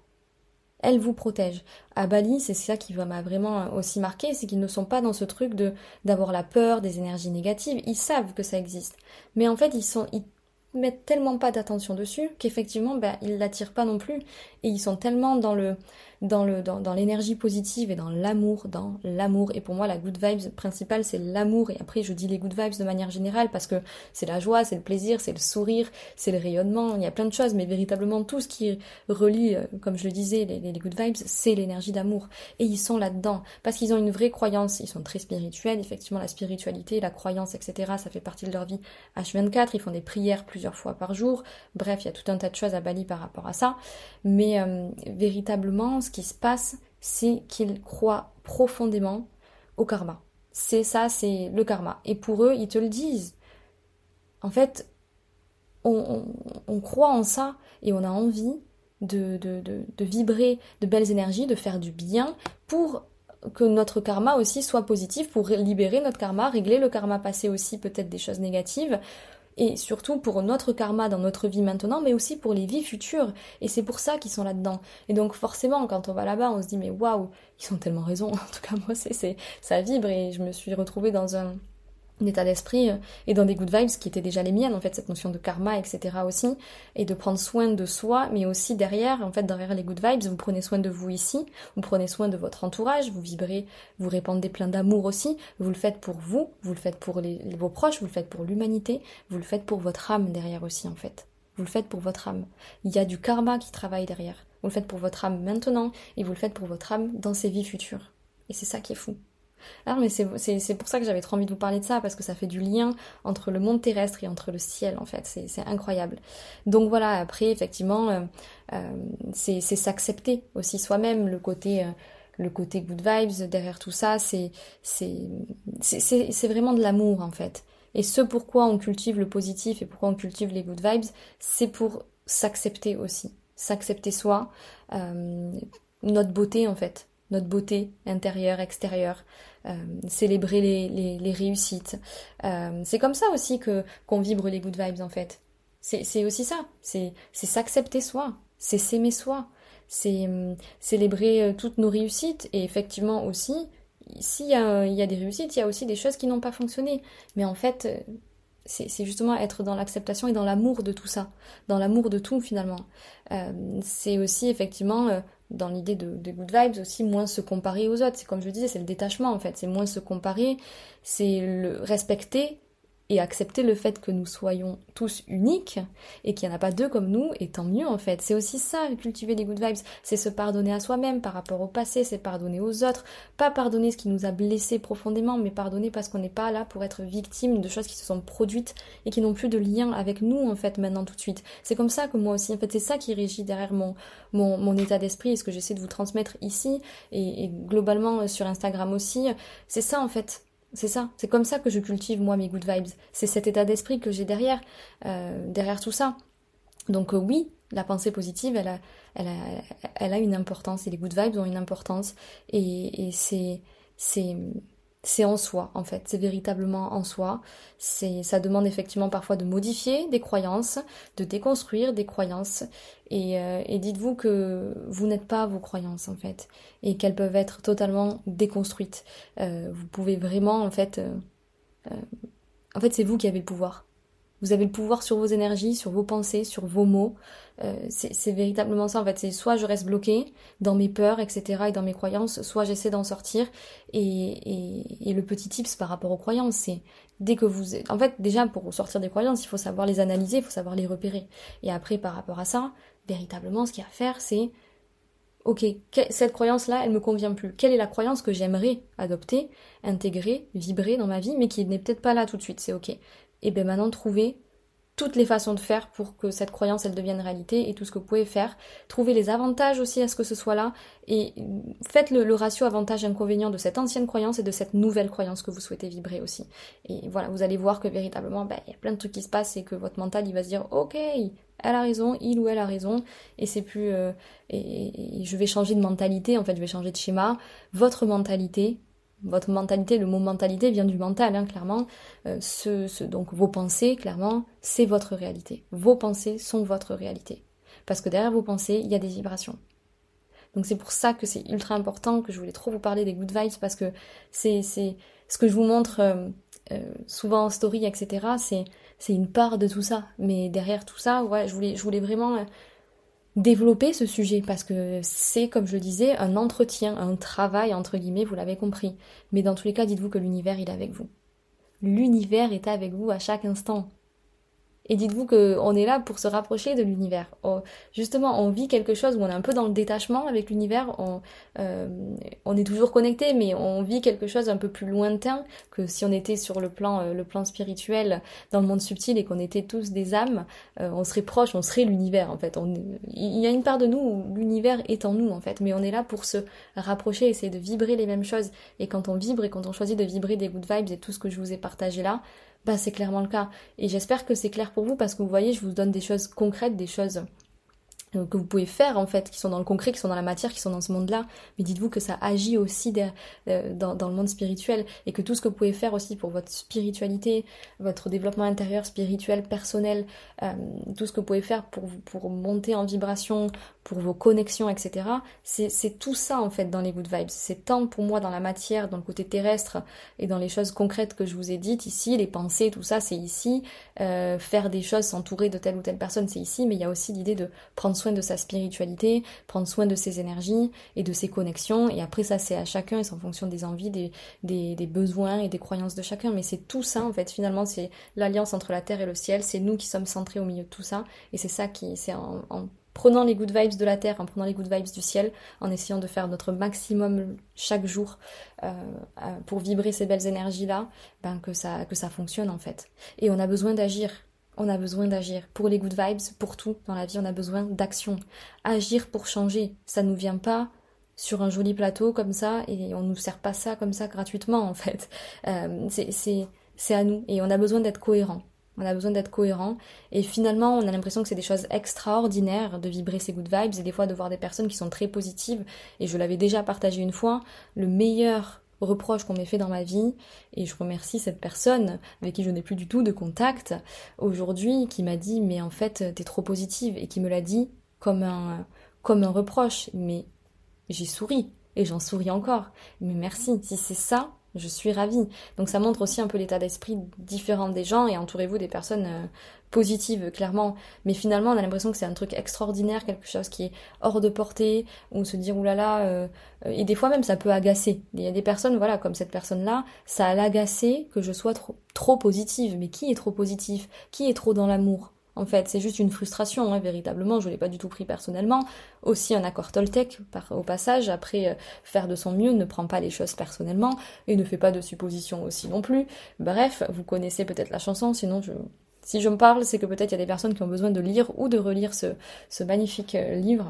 [0.81, 1.65] Elle vous protège.
[1.97, 5.11] À Bali, c'est ça qui m'a vraiment aussi marqué, c'est qu'ils ne sont pas dans
[5.11, 5.73] ce truc de
[6.05, 7.81] d'avoir la peur des énergies négatives.
[7.85, 8.95] Ils savent que ça existe,
[9.35, 10.07] mais en fait, ils sont,
[10.73, 14.21] mettent tellement pas d'attention dessus qu'effectivement, ben, ils l'attirent pas non plus.
[14.63, 15.77] Et ils sont tellement dans le,
[16.21, 19.51] dans le, dans, dans l'énergie positive et dans l'amour, dans l'amour.
[19.55, 21.71] Et pour moi, la good vibes principale, c'est l'amour.
[21.71, 23.75] Et après, je dis les good vibes de manière générale parce que
[24.11, 26.95] c'est la joie, c'est le plaisir, c'est le sourire, c'est le rayonnement.
[26.95, 30.05] Il y a plein de choses, mais véritablement tout ce qui relie, euh, comme je
[30.05, 32.27] le disais, les, les good vibes, c'est l'énergie d'amour.
[32.59, 34.79] Et ils sont là-dedans parce qu'ils ont une vraie croyance.
[34.81, 35.79] Ils sont très spirituels.
[35.79, 37.93] Effectivement, la spiritualité, la croyance, etc.
[37.97, 38.79] Ça fait partie de leur vie
[39.15, 39.69] H24.
[39.73, 41.43] Ils font des prières plusieurs fois par jour.
[41.75, 43.77] Bref, il y a tout un tas de choses à Bali par rapport à ça.
[44.25, 49.27] Mais euh, véritablement, ce qui se passe, c'est qu'ils croient profondément
[49.77, 50.21] au karma.
[50.51, 51.99] C'est ça, c'est le karma.
[52.05, 53.35] Et pour eux, ils te le disent.
[54.41, 54.89] En fait,
[55.83, 58.59] on, croit en ça et on a envie
[59.01, 62.35] de, de, vibrer de belles énergies, de faire du bien
[62.67, 63.03] pour
[63.53, 67.77] que notre karma aussi soit positif, pour libérer notre karma, régler le karma passé aussi,
[67.77, 68.99] peut-être des choses négatives,
[69.59, 73.33] et surtout pour notre karma dans notre vie maintenant, mais aussi pour les vies futures.
[73.61, 74.81] Et c'est pour ça qu'ils sont là-dedans.
[75.09, 77.29] Et donc forcément, quand on va là-bas, on se dit mais waouh,
[77.61, 78.31] ils ont tellement raison.
[78.39, 81.55] En tout cas, moi, c'est, ça vibre et je me suis retrouvée dans un
[82.21, 82.95] d'état d'esprit euh,
[83.27, 85.37] et dans des good vibes qui étaient déjà les miennes en fait cette notion de
[85.37, 86.57] karma etc aussi
[86.95, 90.23] et de prendre soin de soi mais aussi derrière en fait derrière les good vibes
[90.23, 93.65] vous prenez soin de vous ici vous prenez soin de votre entourage vous vibrez
[93.99, 97.39] vous répandez plein d'amour aussi vous le faites pour vous vous le faites pour les,
[97.57, 100.87] vos proches vous le faites pour l'humanité vous le faites pour votre âme derrière aussi
[100.87, 101.27] en fait.
[101.57, 102.45] Vous le faites pour votre âme.
[102.83, 104.45] Il y a du karma qui travaille derrière.
[104.61, 107.33] Vous le faites pour votre âme maintenant et vous le faites pour votre âme dans
[107.33, 108.11] ses vies futures.
[108.49, 109.17] Et c'est ça qui est fou
[109.85, 112.15] ah, mais c'est pour ça que j'avais trop envie de vous parler de ça, parce
[112.15, 115.25] que ça fait du lien entre le monde terrestre et entre le ciel, en fait.
[115.25, 116.17] C'est incroyable.
[116.65, 118.21] Donc voilà, après, effectivement, euh,
[118.73, 118.89] euh,
[119.33, 121.83] c'est s'accepter aussi soi-même, le côté...
[121.83, 121.91] Euh,
[122.41, 127.65] le côté good vibes derrière tout ça, c'est c'est vraiment de l'amour en fait.
[127.95, 131.03] Et ce pourquoi on cultive le positif et pourquoi on cultive les good vibes,
[131.39, 134.51] c'est pour s'accepter aussi, s'accepter soi,
[136.01, 139.23] notre beauté en fait, notre beauté intérieure, extérieure,
[139.65, 139.75] euh,
[140.07, 141.99] célébrer les, les, réussites.
[142.43, 145.41] Euh, c'est comme ça aussi que qu'on vibre les good vibes en fait.
[145.81, 149.47] C'est aussi ça, c'est s'accepter soi, c'est s'aimer soi,
[149.87, 153.53] c'est hum, célébrer euh, toutes nos réussites et effectivement aussi,
[154.19, 154.53] s'il y, y
[155.01, 157.01] a des réussites, il y a aussi des choses qui n'ont pas fonctionné.
[157.35, 158.05] Mais en fait,
[158.69, 161.31] c'est justement être dans l'acceptation et dans l'amour de tout ça,
[161.67, 162.85] dans l'amour de tout finalement.
[163.81, 168.17] c'est aussi effectivement dans l'idée de, de, good vibes aussi moins se comparer aux autres.
[168.17, 170.57] C'est comme je disais, c'est le détachement en fait, c'est moins se comparer,
[171.01, 172.59] c'est le respecter
[173.09, 175.79] et accepter le fait que nous soyons tous uniques
[176.23, 178.21] et qu'il n'y en a pas deux comme nous, et tant mieux en fait.
[178.21, 181.67] C'est aussi ça, cultiver des good vibes, c'est se pardonner à soi-même par rapport au
[181.67, 183.03] passé, c'est pardonner aux autres,
[183.37, 186.65] pas pardonner ce qui nous a blessés profondément, mais pardonner parce qu'on n'est pas là
[186.65, 189.91] pour être victime de choses qui se sont produites et qui n'ont plus de lien
[189.91, 191.43] avec nous en fait maintenant tout de suite.
[191.63, 193.95] C'est comme ça que moi aussi, en fait, c'est ça qui régit derrière mon,
[194.33, 196.79] mon, état d'esprit et ce que j'essaie de vous transmettre ici
[197.11, 199.27] et, et globalement sur Instagram aussi.
[199.67, 200.43] C'est ça en fait
[200.73, 202.87] c'est ça, c'est comme ça que je cultive moi mes good vibes.
[203.11, 204.61] C'est cet état d'esprit que j'ai derrière,
[205.05, 206.15] euh, derrière tout ça.
[206.89, 211.45] Donc euh, oui, la pensée positive, elle a, une importance et les good vibes ont
[211.45, 212.15] une importance
[212.49, 213.61] et, c'est,
[215.03, 217.41] c'est en soi en fait, c'est véritablement en soi.
[217.77, 220.79] C'est, ça demande effectivement parfois de modifier des croyances,
[221.17, 222.63] de déconstruire des croyances.
[223.09, 226.47] Et, euh, et dites-vous que vous n'êtes pas vos croyances en fait,
[226.83, 229.05] et qu'elles peuvent être totalement déconstruites.
[229.39, 231.15] Euh, vous pouvez vraiment en fait, euh,
[232.75, 233.85] en fait c'est vous qui avez le pouvoir.
[234.41, 237.15] Vous avez le pouvoir sur vos énergies, sur vos pensées, sur vos mots.
[237.63, 239.19] Euh, c'est véritablement ça en fait.
[239.19, 241.65] C'est soit je reste bloqué dans mes peurs, etc.
[241.67, 243.47] et dans mes croyances, soit j'essaie d'en sortir.
[243.91, 246.81] Et, et, le petit tips par rapport aux croyances, c'est
[247.19, 247.75] dès que vous...
[247.89, 250.75] En fait, déjà pour sortir des croyances, il faut savoir les analyser, il faut savoir
[250.75, 251.27] les repérer.
[251.63, 252.71] Et après, par rapport à ça,
[253.07, 254.51] véritablement, ce qu'il y a à faire, c'est...
[255.45, 255.65] Ok,
[256.09, 257.53] cette croyance-là, elle me convient plus.
[257.53, 259.49] Quelle est la croyance que j'aimerais adopter,
[259.83, 262.73] intégrer, vibrer dans ma vie, mais qui n'est peut-être pas là tout de suite, c'est
[262.73, 262.97] ok
[263.41, 264.37] et bien maintenant trouver
[264.99, 267.91] toutes les façons de faire pour que cette croyance elle devienne réalité et tout ce
[267.91, 268.57] que vous pouvez faire.
[268.89, 270.73] Trouver les avantages aussi à ce que ce soit là
[271.07, 271.33] et
[271.89, 275.61] faites le, ratio avantage-inconvénient de cette ancienne croyance et de cette nouvelle croyance que vous
[275.61, 276.47] souhaitez vibrer aussi.
[276.89, 279.21] Et voilà, vous allez voir que véritablement, ben, il y a plein de trucs qui
[279.21, 282.37] se passent et que votre mental il va se dire ok, elle a raison, il
[282.37, 283.05] ou elle a raison
[283.37, 284.11] et c'est plus euh,
[284.49, 287.37] et je vais changer de mentalité en fait, je vais changer de schéma.
[287.71, 288.79] Votre mentalité
[289.23, 291.87] votre mentalité, le mot mentalité vient du mental, hein, clairement.
[292.25, 292.39] Euh,
[293.07, 295.63] donc vos pensées, clairement, c'est votre réalité.
[295.71, 297.43] Vos pensées sont votre réalité.
[297.85, 299.57] Parce que derrière vos pensées, il y a des vibrations.
[300.55, 303.13] Donc c'est pour ça que c'est ultra important, que je voulais trop vous parler des
[303.13, 303.91] good vibes, parce que
[304.31, 306.29] c'est ce que je vous montre euh,
[306.71, 308.27] euh, souvent en story, etc.
[308.97, 310.05] C'est une part de tout ça.
[310.17, 312.45] Mais derrière tout ça, ouais, je voulais, je voulais vraiment
[313.35, 317.97] développer ce sujet parce que c'est, comme je le disais, un entretien, un travail, entre
[317.97, 318.95] guillemets, vous l'avez compris.
[319.31, 321.07] Mais dans tous les cas, dites-vous que l'univers, est avec vous.
[321.81, 323.89] L'univers est avec vous à chaque instant.
[324.89, 327.27] Et dites-vous qu'on est là pour se rapprocher de l'univers.
[327.93, 330.95] justement, on vit quelque chose où on est un peu dans le détachement avec l'univers.
[330.97, 331.21] On,
[331.59, 331.87] euh,
[332.45, 336.05] on, est toujours connecté, mais on vit quelque chose un peu plus lointain que si
[336.05, 338.21] on était sur le plan, euh, le plan spirituel,
[338.51, 340.45] dans le monde subtil et qu'on était tous des âmes.
[340.79, 342.57] Euh, on serait proche, on serait l'univers en fait.
[342.57, 342.73] On,
[343.13, 345.73] il y a une part de nous où l'univers est en nous en fait, mais
[345.73, 346.37] on est là pour se
[346.75, 348.49] rapprocher, essayer de vibrer les mêmes choses.
[348.79, 351.11] Et quand on vibre et quand on choisit de vibrer des good vibes et tout
[351.11, 352.21] ce que je vous ai partagé là,
[352.65, 353.49] bah, c'est clairement le cas.
[353.77, 356.01] Et j'espère que c'est clair pour vous parce que vous voyez, je vous donne des
[356.01, 357.23] choses concrètes, des choses
[358.15, 360.15] euh, que vous pouvez faire en fait, qui sont dans le concret, qui sont dans
[360.15, 361.25] la matière, qui sont dans ce monde-là.
[361.57, 362.93] Mais dites-vous que ça agit aussi
[363.47, 366.31] euh, dans, le monde spirituel et que tout ce que vous pouvez faire aussi pour
[366.31, 367.45] votre spiritualité,
[367.79, 370.05] votre développement intérieur, spirituel, personnel,
[370.41, 370.53] euh,
[370.97, 373.51] tout ce que vous pouvez faire pour, pour monter en vibration,
[373.89, 375.09] pour vos connexions, etc.
[375.43, 377.29] C'est tout ça en fait dans les good vibes.
[377.29, 379.81] C'est tant pour moi dans la matière, dans le côté terrestre
[380.19, 382.99] et dans les choses concrètes que je vous ai dites ici, les pensées, tout ça,
[382.99, 383.63] c'est ici.
[383.97, 386.67] faire des choses, s'entourer de telle ou telle personne, c'est ici.
[386.67, 389.95] Mais il y a aussi l'idée de prendre soin de sa spiritualité, prendre soin de
[389.95, 391.89] ses énergies et de ses connexions.
[391.89, 394.11] Et après, ça, c'est à chacun, c'est en fonction des envies, des,
[394.43, 396.29] des, besoins et des croyances de chacun.
[396.29, 399.41] Mais c'est tout ça, en fait, finalement, c'est l'alliance entre la terre et le ciel.
[399.41, 401.05] C'est nous qui sommes centrés au milieu de tout ça.
[401.33, 402.69] Et c'est ça qui, c'est en,
[402.99, 405.31] prenant les good vibes de la terre, en prenant les good vibes du ciel,
[405.61, 408.19] en essayant de faire notre maximum chaque jour
[408.63, 408.73] euh,
[409.23, 410.89] euh, pour vibrer ces belles énergies-là,
[411.23, 412.89] ben que ça, que ça fonctionne en fait.
[413.17, 414.11] Et on a besoin d'agir
[414.57, 415.43] on a besoin d'agir.
[415.53, 418.17] Pour les good vibes, pour tout dans la vie, on a besoin d'action.
[418.65, 419.77] Agir pour changer.
[419.85, 420.67] Ça ne nous vient pas
[421.15, 424.63] sur un joli plateau comme ça et on nous sert pas ça comme ça gratuitement
[424.63, 425.09] en fait.
[425.47, 428.41] Euh, c'est à nous et on a besoin d'être cohérent.
[428.79, 429.77] On a besoin d'être cohérent.
[430.11, 433.75] Et finalement on a l'impression que c'est des choses extraordinaires de vibrer ces good vibes
[433.79, 435.63] et des fois de voir des personnes qui sont très positives.
[435.99, 437.41] Et je l'avais déjà partagé une fois,
[437.75, 440.15] le meilleur reproche qu'on m'ait fait dans ma vie,
[440.53, 443.75] et je remercie cette personne avec qui je n'ai plus du tout de contact
[444.17, 447.69] aujourd'hui, qui m'a dit mais en fait t'es trop positive, et qui me l'a dit
[447.99, 448.65] comme un,
[449.01, 450.25] comme un reproche, mais
[450.89, 455.27] j'ai souri, et j'en souris encore, mais merci, si c'est ça, je suis ravie.
[455.57, 459.05] Donc ça montre aussi un peu l'état d'esprit différent des gens, et entourez-vous des personnes
[459.05, 459.25] euh,
[459.71, 460.75] positive, clairement.
[461.05, 464.21] Mais finalement, on a l'impression que c'est un truc extraordinaire, quelque chose qui est hors
[464.21, 466.27] de portée, ou se dire, oulala, euh,
[466.65, 468.01] et des fois même ça peut agacer.
[468.13, 471.53] Il y a des personnes, voilà, comme cette personne-là, ça a l'agacé que je sois
[471.53, 472.77] trop, trop positive.
[472.77, 473.89] Mais qui est trop positif?
[474.11, 475.13] Qui est trop dans l'amour?
[475.39, 478.65] En fait, c'est juste une frustration, hein, véritablement, je l'ai pas du tout pris personnellement.
[479.03, 482.87] Aussi un accord Toltec, par, au passage, après euh, faire de son mieux, ne prend
[482.87, 483.97] pas les choses personnellement,
[484.27, 486.07] et ne fait pas de suppositions aussi non plus.
[486.39, 488.41] Bref, vous connaissez peut-être la chanson, sinon
[489.01, 490.91] si je me parle, c'est que peut-être il y a des personnes qui ont besoin
[490.91, 493.69] de lire ou de relire ce, magnifique euh, livre.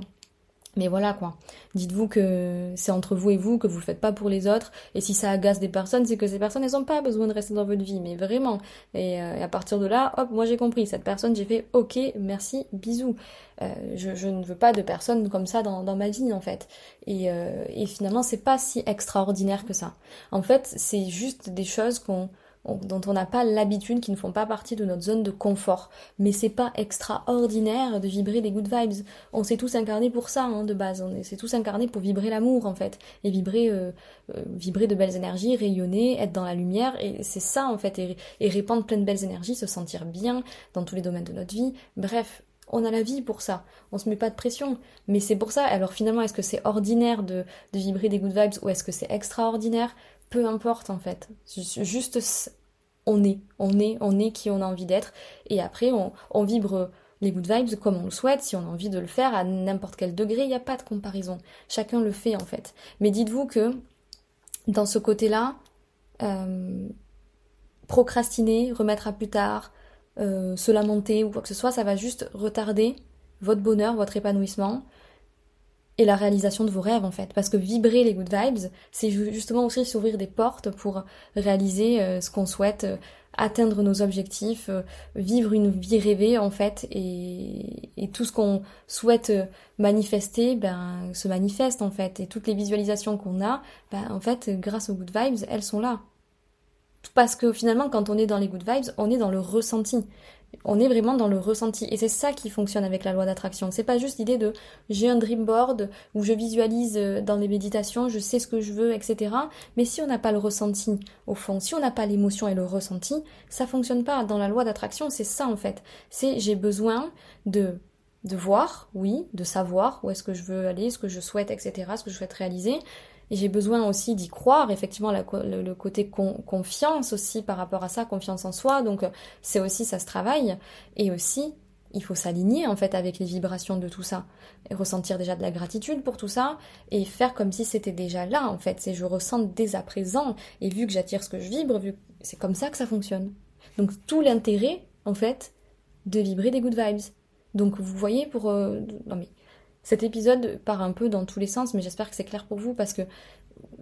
[0.75, 1.35] Mais voilà quoi.
[1.73, 4.71] Dites-vous que c'est entre vous et vous, que vous le faites pas pour les autres.
[4.95, 7.33] Et si ça agace des personnes, c'est que ces personnes, elles n'ont pas besoin de
[7.33, 7.99] rester dans votre vie.
[7.99, 8.59] Mais vraiment.
[8.93, 10.85] Et, euh, à partir de là, hop, moi j'ai compris.
[10.85, 13.15] Cette personne, j'ai fait ok, merci, bisous.
[13.61, 16.67] Euh, je, ne veux pas de personnes comme ça dans, ma vie en fait.
[17.07, 19.95] Et, et finalement, c'est pas si extraordinaire que ça.
[20.31, 22.29] En fait, c'est juste des choses qu'on
[22.75, 25.89] dont on n'a pas l'habitude, qui ne font pas partie de notre zone de confort.
[26.17, 29.05] Mais c'est pas extraordinaire de vibrer des good vibes.
[29.33, 31.01] On s'est tous incarnés pour ça, hein, de base.
[31.01, 32.99] On s'est tous incarnés pour vibrer l'amour, en fait.
[33.23, 33.91] Et vibrer, euh,
[34.35, 36.95] euh, vibrer de belles énergies, rayonner, être dans la lumière.
[37.01, 37.99] Et c'est ça, en fait.
[37.99, 41.53] Et, répandre plein de belles énergies, se sentir bien dans tous les domaines de notre
[41.53, 41.73] vie.
[41.97, 43.63] Bref, on a la vie pour ça.
[43.91, 44.77] On se met pas de pression.
[45.07, 45.65] Mais c'est pour ça.
[45.65, 48.91] Alors finalement, est-ce que c'est ordinaire de, de vibrer des good vibes ou est-ce que
[48.91, 49.95] c'est extraordinaire?
[50.29, 51.29] Peu importe en fait.
[51.47, 52.19] Juste
[53.09, 55.11] on est, on est, on est qui on a envie d'être.
[55.49, 56.89] Et après, on, vibre
[57.21, 59.43] les good vibes comme on le souhaite, si on a envie de le faire à
[59.43, 61.39] n'importe quel degré, il n'y a pas de comparaison.
[61.67, 62.73] Chacun le fait en fait.
[62.99, 63.73] Mais dites-vous que
[64.67, 65.55] dans ce côté-là,
[66.21, 66.87] euh,
[67.87, 69.71] procrastiner, remettre à plus tard,
[70.19, 72.95] euh, se lamenter ou quoi que ce soit, ça va juste retarder
[73.41, 74.83] votre bonheur, votre épanouissement
[75.99, 77.33] et la réalisation de vos rêves en fait.
[77.35, 81.03] Parce que vibrer les good vibes, c'est justement aussi s'ouvrir des portes pour
[81.35, 82.95] réaliser euh, ce qu'on souhaite, euh,
[83.37, 84.81] atteindre nos objectifs, euh,
[85.15, 89.31] vivre une vie rêvée en fait, et, et tout ce qu'on souhaite
[89.77, 92.21] manifester, ben se manifeste en fait.
[92.21, 95.81] Et toutes les visualisations qu'on a, ben en fait, grâce aux good vibes, elles sont
[95.81, 95.99] là.
[97.13, 100.05] Parce que finalement, quand on est dans les good vibes, on est dans le ressenti.
[100.65, 101.85] On est vraiment dans le ressenti.
[101.89, 103.71] Et c'est ça qui fonctionne avec la loi d'attraction.
[103.71, 104.53] C'est pas juste l'idée de
[104.89, 108.61] j'ai un dream board où je visualise euh, dans les méditations, je sais ce que
[108.61, 109.35] je veux, etc.
[109.77, 112.55] Mais si on n'a pas le ressenti, au fond, si on n'a pas l'émotion et
[112.55, 113.15] le ressenti,
[113.49, 114.23] ça fonctionne pas.
[114.23, 115.83] Dans la loi d'attraction, c'est ça en fait.
[116.09, 117.11] C'est j'ai besoin
[117.45, 117.79] de
[118.25, 121.51] de voir, oui, de savoir où est-ce que je veux aller, ce que je souhaite,
[121.51, 122.77] etc., ce que je souhaite réaliser.
[123.31, 128.05] Et j'ai besoin aussi d'y croire, effectivement, le, côté confiance aussi par rapport à ça,
[128.05, 128.81] confiance en soi.
[128.81, 129.05] Donc
[129.41, 130.57] c'est aussi, ça se travaille.
[130.97, 131.53] Et aussi,
[131.93, 134.25] il faut s'aligner en fait avec les vibrations de tout ça.
[134.69, 136.57] Et ressentir déjà de la gratitude pour tout ça
[136.91, 138.79] et faire comme si c'était déjà là en fait.
[138.79, 140.35] C'est je ressens dès à présent.
[140.61, 143.33] Et vu que j'attire ce que je vibre, vu c'est comme ça que ça fonctionne.
[143.77, 145.53] Donc tout l'intérêt en fait
[146.05, 147.01] de vibrer des good vibes.
[147.55, 148.49] Donc vous voyez pour...
[148.49, 149.29] Euh, non mais
[149.89, 152.59] cet épisode part un peu dans tous les sens, mais j'espère que c'est clair pour
[152.59, 153.01] vous parce que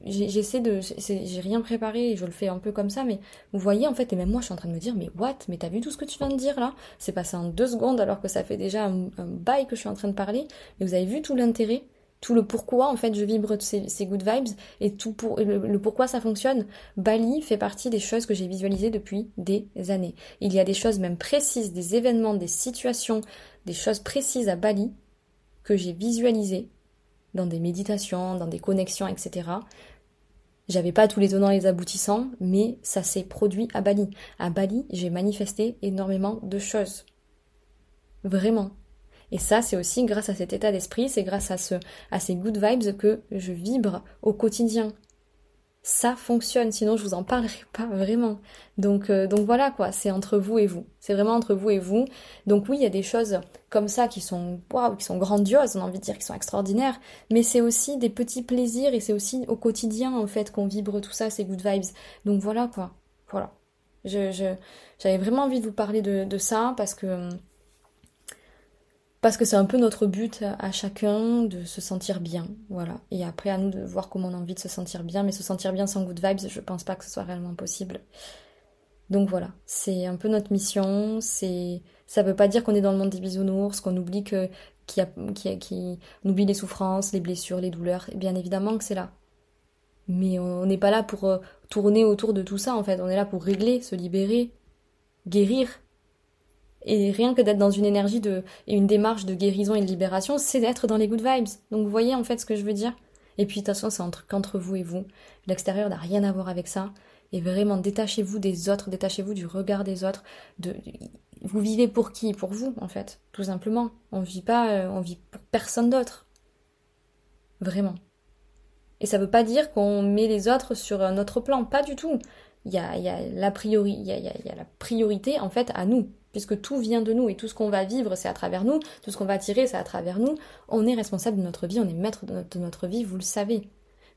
[0.05, 0.80] j'essaie de...
[0.80, 3.20] J'ai rien préparé et je le fais un peu comme ça, mais
[3.51, 5.10] vous voyez en fait, et même moi je suis en train de me dire, mais
[5.20, 5.36] what?
[5.49, 6.74] Mais t'as vu tout ce que tu viens de dire là?
[6.97, 9.89] C'est passé en deux secondes alors que ça fait déjà un, bail que je suis
[9.89, 10.47] en train de parler,
[10.80, 11.84] mais vous avez vu tout l'intérêt
[12.22, 15.78] tout le pourquoi en fait je vibre ces, ces good vibes et tout pour le,
[15.78, 16.68] pourquoi ça fonctionne.
[16.95, 20.16] Bali fait partie des choses que j'ai visualisées depuis des années.
[20.39, 23.22] Il y a des choses même précises, des événements, des situations,
[23.66, 24.93] des choses précises à Bali
[25.68, 26.70] que j'ai visualisées
[27.34, 29.49] dans des méditations, dans des connexions, etc.
[30.70, 34.09] J'avais pas tous les tenants et les aboutissants, mais ça s'est produit à Bali.
[34.39, 37.05] À Bali, j'ai manifesté énormément de choses.
[38.24, 38.72] Vraiment.
[39.34, 41.76] Et ça, c'est aussi grâce à cet état d'esprit, c'est grâce à, ce,
[42.11, 44.93] à ces good vibes que je vibre au quotidien
[45.88, 48.41] ça fonctionne, sinon je vous en parlerai pas vraiment.
[48.77, 50.85] Donc, euh, donc voilà quoi, c'est entre vous et vous.
[50.99, 52.03] C'est vraiment entre vous et vous.
[52.45, 55.77] Donc oui, il y a des choses comme ça qui sont waouh, qui sont grandioses,
[55.77, 56.99] on a envie de dire, qui sont extraordinaires,
[57.31, 60.99] mais c'est aussi des petits plaisirs et c'est aussi au quotidien en fait qu'on vibre
[60.99, 61.85] tout ça, ces good vibes.
[62.25, 62.91] Donc voilà quoi,
[63.31, 63.53] voilà.
[64.03, 64.31] Je,
[64.99, 67.29] j'avais vraiment envie de vous parler de, de ça parce que
[69.22, 73.01] parce que c'est un peu notre but à chacun de se sentir bien, voilà.
[73.11, 75.32] Et après à nous de voir comment on a envie de se sentir bien, mais
[75.32, 78.01] se sentir bien sans good vibes, je pense pas que ce soit réellement possible.
[79.09, 81.20] Donc voilà, c'est un peu notre mission.
[81.22, 84.49] C'est, ça veut pas dire qu'on est dans le monde des bisounours, qu'on oublie que,
[84.86, 85.01] qui
[85.34, 88.09] qui, qui, oublie les souffrances, les blessures, les douleurs.
[88.15, 89.11] Bien évidemment que c'est là.
[90.07, 91.39] Mais on n'est pas là pour euh,
[91.70, 92.99] tourner autour de tout ça en fait.
[93.01, 94.51] On est là pour régler, se libérer,
[95.28, 95.70] guérir,
[96.88, 99.85] et rien que d'être dans une énergie de, et une démarche de guérison et de
[99.85, 101.49] libération, c'est d'être dans les good vibes.
[101.69, 102.93] Donc vous voyez en fait ce que je veux dire
[103.38, 104.01] Et puis de toute façon, c'est
[104.33, 105.03] entre, vous et vous.
[105.47, 106.93] L'extérieur n'a rien à voir avec ça.
[107.33, 110.23] Et vraiment, détachez-vous des autres, détachez-vous du regard des autres.
[110.59, 110.75] De,
[111.41, 112.33] vous vivez pour qui?
[112.33, 113.91] Pour vous, en fait, tout simplement.
[114.13, 116.25] On vit pas, euh, on vit pour personne d'autre.
[117.59, 117.95] Vraiment.
[119.01, 121.97] Et ça veut pas dire qu'on met les autres sur un autre plan, pas du
[121.97, 122.17] tout.
[122.63, 126.61] Il y a, la priori, y y a la priorité en fait à nous puisque
[126.61, 129.09] tout vient de nous et tout ce qu'on va vivre, c'est à travers nous, tout
[129.09, 130.35] ce qu'on va tirer, c'est à travers nous.
[130.69, 133.67] On est responsable de notre vie, on est maître de notre, vie, vous le savez.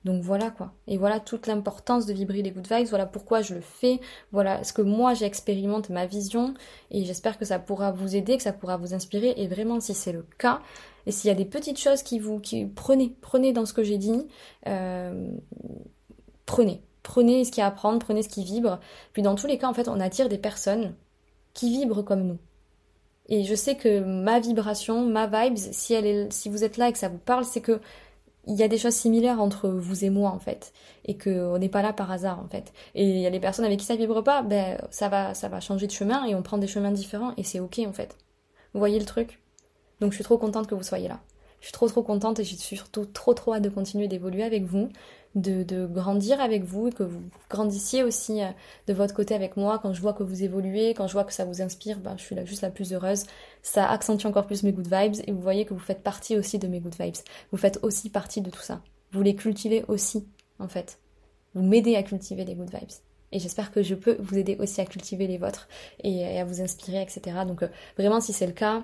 [0.05, 0.75] Donc voilà quoi.
[0.87, 4.01] Et voilà toute l'importance de vibrer les good vibes, voilà pourquoi je le fais,
[4.33, 6.53] voilà ce que moi j'expérimente, ma vision,
[6.91, 9.95] et j'espère que ça pourra vous aider, que ça pourra vous inspirer, et vraiment si
[9.95, 10.61] c'est le cas,
[11.07, 12.39] et s'il y a des petites choses qui vous...
[12.39, 14.27] qui prenez, prenez dans ce que j'ai dit,
[14.67, 15.31] euh,
[16.45, 16.83] prenez.
[17.03, 18.79] Prenez ce qu'il y a à prendre, prenez ce qui vibre.
[19.15, 20.95] Puis dans tous les cas, en fait, on attire des personnes
[21.55, 22.39] qui vibrent comme nous.
[23.29, 26.89] Et je sais que ma vibration, ma vibes, si, elle est, si vous êtes là
[26.89, 27.81] et que ça vous parle, c'est que
[28.47, 30.73] il y a des choses similaires entre vous et moi en fait,
[31.05, 32.73] et qu'on n'est pas là par hasard en fait.
[32.95, 35.49] Et il y a des personnes avec qui ça vibre pas, ben ça va, ça
[35.49, 38.17] va changer de chemin et on prend des chemins différents et c'est ok en fait.
[38.73, 39.41] Vous voyez le truc?
[40.01, 41.21] Donc je suis trop contente que vous soyez là.
[41.61, 44.43] Je suis trop trop contente et je suis surtout trop trop hâte de continuer d'évoluer
[44.43, 44.89] avec vous
[45.35, 48.49] de, grandir avec vous et que vous grandissiez aussi euh,
[48.87, 49.79] de votre côté avec moi.
[49.79, 52.23] Quand je vois que vous évoluez, quand je vois que ça vous inspire, ben, je
[52.23, 53.25] suis là juste la plus heureuse.
[53.63, 56.59] Ça accentue encore plus mes good vibes et vous voyez que vous faites partie aussi
[56.59, 57.17] de mes good vibes.
[57.53, 58.81] Vous faites aussi partie de tout ça.
[59.13, 60.27] Vous les cultivez aussi,
[60.59, 60.99] en fait.
[61.55, 62.91] Vous m'aidez à cultiver les good vibes.
[63.33, 65.69] Et j'espère que je peux vous aider aussi à cultiver les vôtres
[66.03, 67.45] et, à vous inspirer, etc.
[67.47, 68.83] Donc euh, vraiment, si c'est le cas,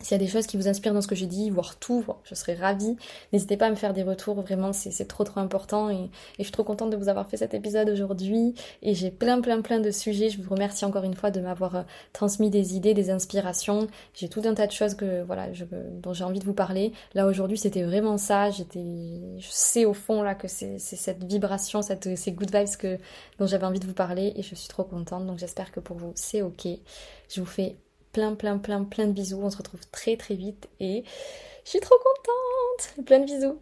[0.00, 2.04] s'il y a des choses qui vous inspirent dans ce que j'ai dit, voire tout,
[2.22, 2.96] je serais ravie.
[3.32, 5.90] N'hésitez pas à me faire des retours, vraiment, c'est trop trop important.
[5.90, 8.54] Et, je suis trop contente de vous avoir fait cet épisode aujourd'hui.
[8.82, 10.30] Et j'ai plein plein plein de sujets.
[10.30, 11.82] Je vous remercie encore une fois de m'avoir euh,
[12.12, 13.88] transmis des idées, des inspirations.
[14.14, 15.48] J'ai tout un tas de choses que voilà,
[16.00, 16.92] dont j'ai envie de vous parler.
[17.14, 18.50] Là aujourd'hui, c'était vraiment ça.
[18.50, 18.84] J'étais,
[19.38, 22.98] je sais au fond là que c'est cette vibration, cette, ces good vibes que
[23.38, 24.32] dont j'avais envie de vous parler.
[24.36, 25.26] Et je suis trop contente.
[25.26, 26.68] Donc j'espère que pour vous, c'est ok.
[27.28, 27.76] Je vous fais
[28.12, 29.40] plein, plein, plein, plein de bisous.
[29.42, 31.04] On se retrouve très, très vite et
[31.64, 33.04] je suis trop contente.
[33.06, 33.60] Plein de bisous.